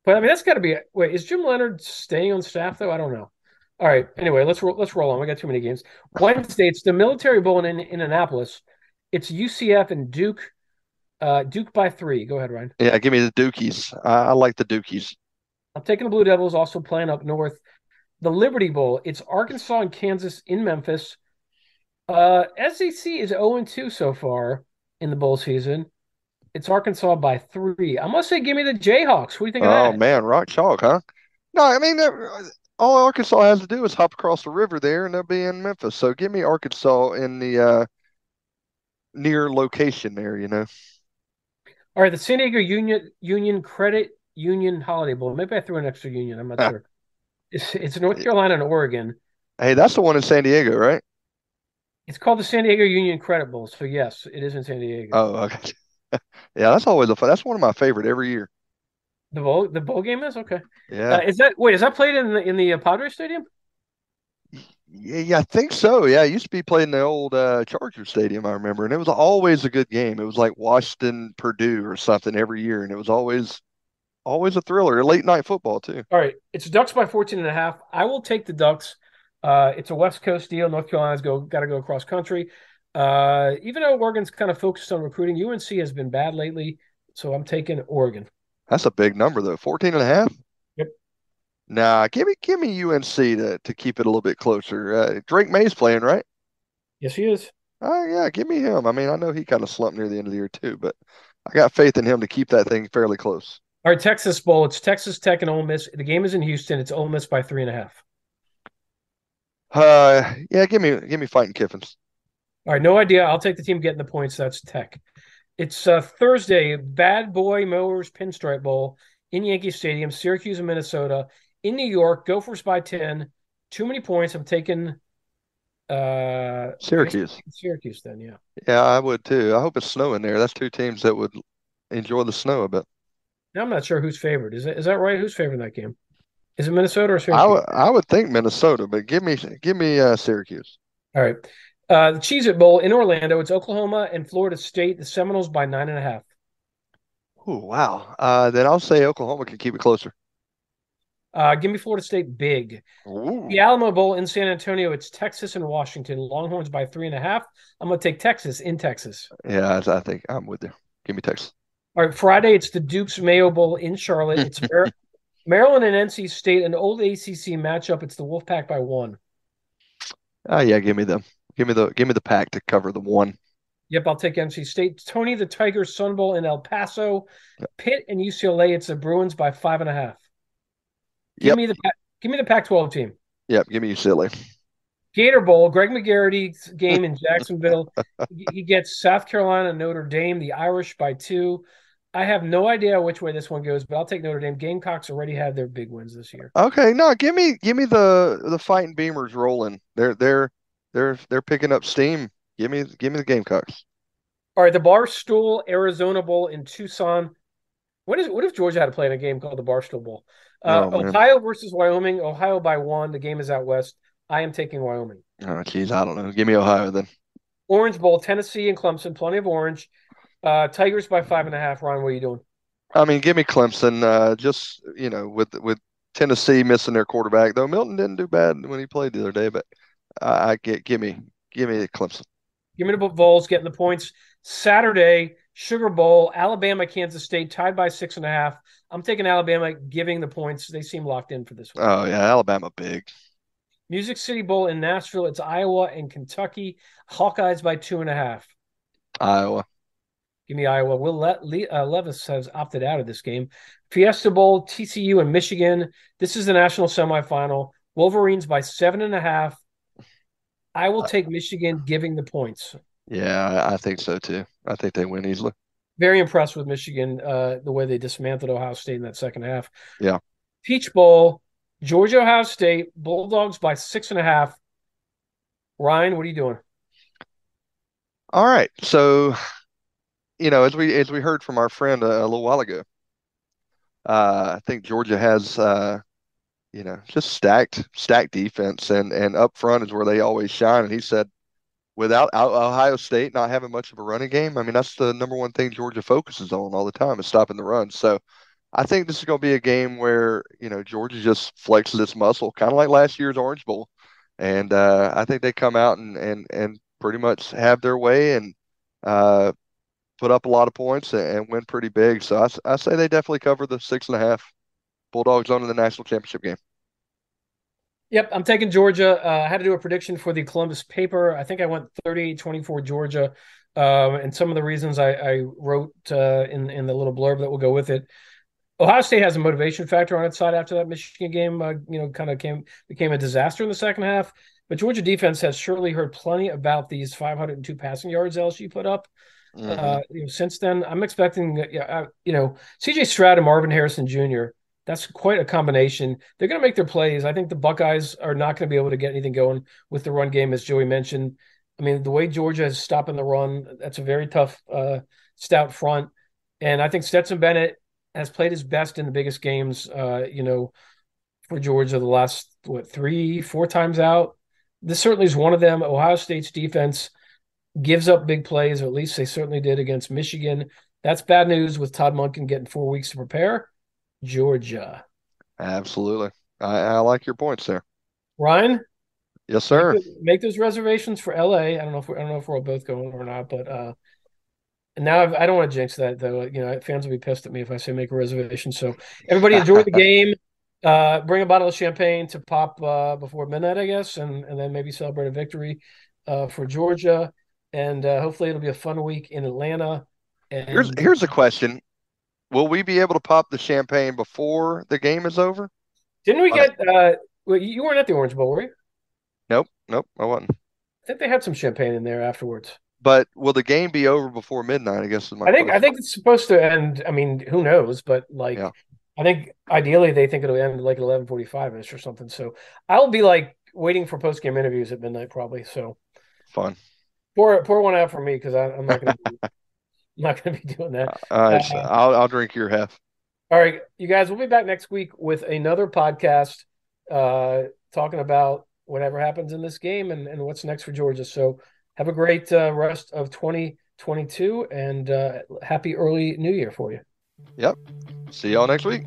[0.05, 0.77] But I mean, that's got to be.
[0.95, 2.91] Wait, is Jim Leonhard staying on staff though?
[2.91, 3.31] I don't know.
[3.79, 4.09] All right.
[4.17, 5.21] Anyway, let's let's roll on.
[5.21, 5.85] We got too many games.
[6.19, 8.63] Wednesday, it's the Military Bowl in, in Annapolis.
[9.13, 10.41] It's UCF and Duke.
[11.21, 12.25] Uh, Duke by three.
[12.25, 12.75] Go ahead, Ryan.
[12.81, 13.95] Yeah, give me the Dukies.
[14.05, 15.15] I, I like the Dukies.
[15.77, 17.59] I'm taking the Blue Devils, also playing up north.
[18.21, 21.17] The Liberty Bowl, it's Arkansas and Kansas in Memphis.
[22.09, 24.65] Uh, SEC is 0 2 so far
[25.01, 25.87] in the bowl season.
[26.55, 27.99] It's Arkansas by three.
[27.99, 29.35] I must say, give me the Jayhawks.
[29.35, 29.95] What do you think of that?
[29.95, 31.01] Oh man, rock chalk, huh?
[31.55, 32.11] No, I mean, uh,
[32.79, 35.63] all Arkansas has to do is hop across the river there, and they'll be in
[35.63, 35.95] Memphis.
[35.95, 37.87] So give me Arkansas in the uh,
[39.15, 40.37] near location there.
[40.39, 40.67] You know,
[41.97, 45.35] All right, the San Diego Union Union Credit Union Holiday Bowl.
[45.35, 46.39] Maybe I threw an extra union.
[46.39, 46.69] I'm not Ah.
[46.69, 46.85] sure.
[47.53, 49.17] It's, it's North Carolina and Oregon.
[49.59, 51.03] hey, that's the one in San Diego, right?
[52.07, 53.67] It's called the San Diego Union Credit Bowl.
[53.67, 55.19] So yes, it is in San Diego.
[55.19, 55.73] Oh, okay.
[56.55, 57.31] Yeah, that's always a fun.
[57.31, 58.51] That's one of my favorite every year.
[59.33, 60.61] the bowl the bowl game is okay.
[60.89, 61.75] Yeah, Uh, is that wait?
[61.75, 63.45] Is that played in the in the uh, Padres Stadium?
[64.95, 66.05] Yeah, yeah, I think so.
[66.05, 68.99] Yeah, it used to be playing the old uh, Charger Stadium, I remember, and it
[68.99, 70.21] was always a good game.
[70.21, 73.61] It was like Washington Purdue or something every year, and it was always
[74.25, 75.03] always a thriller.
[75.03, 76.05] Late night football too.
[76.11, 77.81] All right, it's Ducks by 14 and a half.
[77.93, 78.97] I will take the Ducks.
[79.43, 80.69] Uh, it's a West Coast deal.
[80.69, 82.51] North Carolina's go got to go across country.
[82.95, 86.79] Uh, even though Oregon's kind of focused on recruiting, UNC has been bad lately,
[87.15, 88.29] so I'm taking Oregon.
[88.69, 89.57] That's a big number though.
[89.57, 90.33] 14 and a half?
[91.73, 94.95] Nah, give me give me UNC to to keep it a little bit closer.
[94.95, 96.23] Uh, Drake Maye's playing, right?
[97.01, 97.51] Yes, he is.
[97.81, 98.87] Oh yeah, give me him.
[98.87, 100.77] I mean, I know he kind of slumped near the end of the year too,
[100.77, 100.95] but
[101.47, 103.59] I got faith in him to keep that thing fairly close.
[103.87, 104.67] All right, Texas Bowl.
[104.67, 105.89] It's Texas Tech and Ole Miss.
[105.95, 106.79] The game is in Houston.
[106.79, 108.03] It's Ole Miss by three and a half.
[109.71, 111.97] Uh, yeah, give me give me fighting Kiffins.
[112.67, 113.25] All right, no idea.
[113.25, 114.37] I'll take the team getting the points.
[114.37, 115.01] That's Tech.
[115.57, 116.77] It's uh, Thursday.
[116.77, 118.99] Bad Boy Mowers Pinstripe Bowl
[119.33, 121.29] in Yankee Stadium, Syracuse and Minnesota.
[121.63, 123.31] In New York, Gophers by ten.
[123.71, 124.35] Too many points.
[124.35, 124.97] I'm taking
[125.89, 127.43] uh Syracuse.
[127.51, 128.37] Syracuse then, yeah.
[128.67, 129.55] Yeah, I would too.
[129.55, 130.39] I hope it's snowing there.
[130.39, 131.35] That's two teams that would
[131.91, 132.85] enjoy the snow a bit.
[133.55, 134.55] Now I'm not sure who's favored.
[134.55, 135.19] Is it is that right?
[135.19, 135.97] Who's favored in that game?
[136.59, 137.49] Is it Minnesota or I Syracuse?
[137.49, 140.79] would I would think Minnesota, but give me give me uh, Syracuse.
[141.15, 141.37] All right.
[141.89, 143.41] Uh, the Cheez It Bowl in Orlando.
[143.41, 144.99] It's Oklahoma and Florida State.
[144.99, 146.23] The Seminoles by nine and a half.
[147.47, 148.15] Oh wow.
[148.19, 150.15] Uh, then I'll say Oklahoma can keep it closer.
[151.35, 152.83] Uh, give me Florida State big.
[153.07, 153.47] Ooh.
[153.49, 154.93] The Alamo Bowl in San Antonio.
[154.93, 156.19] It's Texas and Washington.
[156.19, 157.45] Longhorns by three and a half.
[157.81, 159.31] I'm going to take Texas in Texas.
[159.49, 160.71] Yeah, I think I'm with you.
[161.07, 161.53] Give me Texas.
[161.97, 162.15] All right.
[162.15, 164.41] Friday, it's the Dukes Mayo Bowl in Charlotte.
[164.41, 164.93] It's Mar-
[165.47, 168.03] Maryland and NC State, an old ACC matchup.
[168.03, 169.19] It's the Wolfpack by one.
[170.49, 171.25] Oh yeah, give me them.
[171.57, 173.37] Give me the give me the pack to cover the one.
[173.89, 175.03] Yep, I'll take NC State.
[175.07, 177.27] Tony the Tigers Sun Bowl in El Paso.
[177.77, 178.75] Pitt and UCLA.
[178.75, 180.17] It's the Bruins by five and a half.
[181.43, 181.57] Give Yep.
[181.57, 183.13] me the Pac- give me the Pac-12 team.
[183.49, 184.33] Yep, give me UCLA.
[185.13, 187.93] Gator Bowl, Greg McGarity's game in Jacksonville.
[188.53, 191.65] he gets South Carolina Notre Dame, the Irish by two.
[192.15, 194.57] I have no idea which way this one goes, but I'll take Notre Dame.
[194.57, 196.53] Gamecocks already had their big wins this year.
[196.55, 199.81] Okay, no, give me give me the the fighting Beamers rolling.
[199.97, 200.51] They're they're
[200.95, 202.31] they're they're picking up steam.
[202.59, 203.85] Give me give me the Gamecocks.
[204.57, 207.35] All right, the Barstool Arizona Bowl in Tucson.
[208.05, 210.25] What is what if Georgia had to play in a game called the Barstool Bowl?
[210.65, 211.07] Uh, Oh.
[211.07, 212.21] Ohio versus Wyoming.
[212.21, 213.13] Ohio by one.
[213.13, 213.95] The game is out west.
[214.29, 215.23] I am taking Wyoming.
[215.45, 216.31] Oh, geez, I don't know.
[216.33, 217.07] Give me Ohio then.
[217.69, 219.15] Orange Bowl, Tennessee and Clemson.
[219.15, 219.89] Plenty of orange.
[220.43, 221.83] Uh, Tigers by five and a half.
[221.83, 222.41] Ryan, what are you doing?
[222.95, 224.03] I mean, give me Clemson.
[224.03, 225.79] Uh, just you know, with with
[226.15, 229.49] Tennessee missing their quarterback, though Milton didn't do bad when he played the other day,
[229.49, 229.65] but
[230.21, 231.19] I, I get give me
[231.53, 232.23] give me Clemson.
[232.77, 234.13] Give me the Vols getting the points.
[234.43, 238.57] Saturday, Sugar Bowl, Alabama, Kansas State Tide by six and a half.
[238.91, 240.67] I'm taking Alabama giving the points.
[240.67, 241.89] They seem locked in for this one.
[241.89, 243.05] Oh yeah, Alabama big.
[243.91, 245.27] Music City Bowl in Nashville.
[245.27, 246.79] It's Iowa and Kentucky.
[247.11, 248.47] Hawkeyes by two and a half.
[249.21, 249.67] Iowa.
[250.49, 250.97] Give me Iowa.
[250.97, 253.51] Will let Le- uh, Levis has opted out of this game.
[253.91, 255.91] Fiesta Bowl, TCU and Michigan.
[256.19, 257.71] This is the national semifinal.
[257.95, 259.57] Wolverines by seven and a half.
[260.75, 262.75] I will take Michigan giving the points.
[263.13, 264.47] Yeah, I, think so too.
[264.67, 265.53] I think they win easily.
[265.99, 269.69] Very impressed with Michigan, uh, the way they dismantled Ohio State in that second half.
[270.01, 270.19] Yeah.
[270.65, 271.43] Peach Bowl,
[271.83, 274.59] Georgia Ohio State, Bulldogs by six and a half.
[275.79, 276.59] Ryan, what are you doing?
[278.33, 278.71] All right.
[278.81, 279.37] So,
[280.39, 282.83] you know, as we as we heard from our friend a, a little while ago,
[284.07, 286.01] uh, I think Georgia has uh,
[286.73, 290.85] you know, just stacked stacked defense and and up front is where they always shine.
[290.85, 291.29] And he said
[291.97, 295.37] without Ohio State not having much of a running game, I mean, that's the number
[295.37, 297.91] one thing Georgia focuses on all the time is stopping the run.
[297.91, 298.19] So
[298.73, 302.01] I think this is going to be a game where, you know, Georgia just flexes
[302.01, 303.89] its muscle, kind of like last year's Orange Bowl.
[304.39, 308.35] And uh, I think they come out and, and, and pretty much have their way
[308.35, 308.55] and
[309.05, 309.53] uh,
[310.19, 312.23] put up a lot of points and, and win pretty big.
[312.23, 314.53] So I, I say they definitely cover the six and a half.
[315.13, 316.57] Bulldogs on to the national championship game.
[318.13, 319.25] Yep, I'm taking Georgia.
[319.25, 321.35] Uh, I had to do a prediction for the Columbus paper.
[321.35, 323.33] I think I went 38-24 Georgia.
[323.75, 327.41] Um, and some of the reasons I, I wrote uh, in in the little blurb
[327.41, 328.07] that will go with it.
[328.79, 331.63] Ohio State has a motivation factor on its side after that Michigan game.
[331.63, 334.31] Uh, you know, kind of came became a disaster in the second half.
[334.69, 339.09] But Georgia defense has surely heard plenty about these 502 passing yards LSU put up.
[339.57, 343.45] Uh, you know, since then, I'm expecting, uh, yeah, uh, you know, CJ Stroud and
[343.45, 344.47] Marvin Harrison Jr.
[344.87, 346.17] That's quite a combination.
[346.39, 347.25] They're going to make their plays.
[347.25, 350.03] I think the Buckeyes are not going to be able to get anything going with
[350.03, 351.37] the run game, as Joey mentioned.
[351.79, 355.01] I mean, the way Georgia is stopping the run, that's a very tough, uh,
[355.37, 356.11] stout front.
[356.61, 357.77] And I think Stetson Bennett
[358.15, 360.73] has played his best in the biggest games, uh, you know,
[361.49, 364.37] for Georgia the last, what, three, four times out.
[364.83, 365.83] This certainly is one of them.
[365.83, 367.11] Ohio State's defense
[367.81, 370.67] gives up big plays, or at least they certainly did against Michigan.
[371.03, 373.69] That's bad news with Todd Monken getting four weeks to prepare.
[374.23, 375.05] Georgia.
[375.59, 376.31] Absolutely.
[376.61, 377.85] I, I like your points there.
[378.39, 378.81] Ryan,
[379.49, 379.95] Yes, sir.
[380.21, 381.57] make those reservations for LA.
[381.59, 383.49] I don't know if we're, I don't know if we're all both going or not,
[383.49, 383.93] but uh,
[384.97, 386.43] and now I've, I don't want to jinx that though.
[386.43, 388.73] You know, fans will be pissed at me if I say make a reservation.
[388.73, 388.95] So
[389.29, 390.35] everybody enjoy the game.
[390.85, 394.59] Uh, bring a bottle of champagne to pop uh, before midnight, I guess, and and
[394.59, 395.81] then maybe celebrate a victory
[396.27, 397.33] uh, for Georgia,
[397.73, 400.07] and uh, hopefully it'll be a fun week in Atlanta.
[400.51, 401.81] And Here's here's a question:
[402.53, 405.71] Will we be able to pop the champagne before the game is over?
[406.25, 406.71] didn't we get?
[406.81, 407.13] Uh,
[407.47, 408.71] well, you weren't at the Orange Bowl, were you?
[409.49, 410.51] Nope, nope, I wasn't.
[410.51, 412.79] I think they had some champagne in there afterwards.
[413.01, 415.03] But will the game be over before midnight?
[415.03, 417.03] I guess is my I think I think it's supposed to end.
[417.07, 418.03] I mean, who knows?
[418.03, 418.71] But like, Yeah.
[419.19, 422.29] I think ideally they think it'll end like at eleven forty five ish or something.
[422.29, 422.55] So
[422.89, 425.65] I'll be like waiting for post game interviews at midnight probably.
[425.65, 425.97] So
[426.55, 426.77] fun.
[427.35, 429.39] pour pour one out for me because I'm not gonna be,
[430.19, 431.21] I'm not gonna be doing that.
[431.31, 432.99] All right, so Uh, I'll I'll drink your half.
[433.51, 436.65] All right, you guys, we'll be back next week with another podcast,
[437.11, 441.25] uh, talking about whatever happens in this game and, and what's next for Georgia.
[441.25, 441.61] So
[441.97, 447.01] have a great uh, rest of 2022 and uh, happy early New Year for you.
[447.59, 447.77] Yep.
[448.31, 449.07] See y'all next week.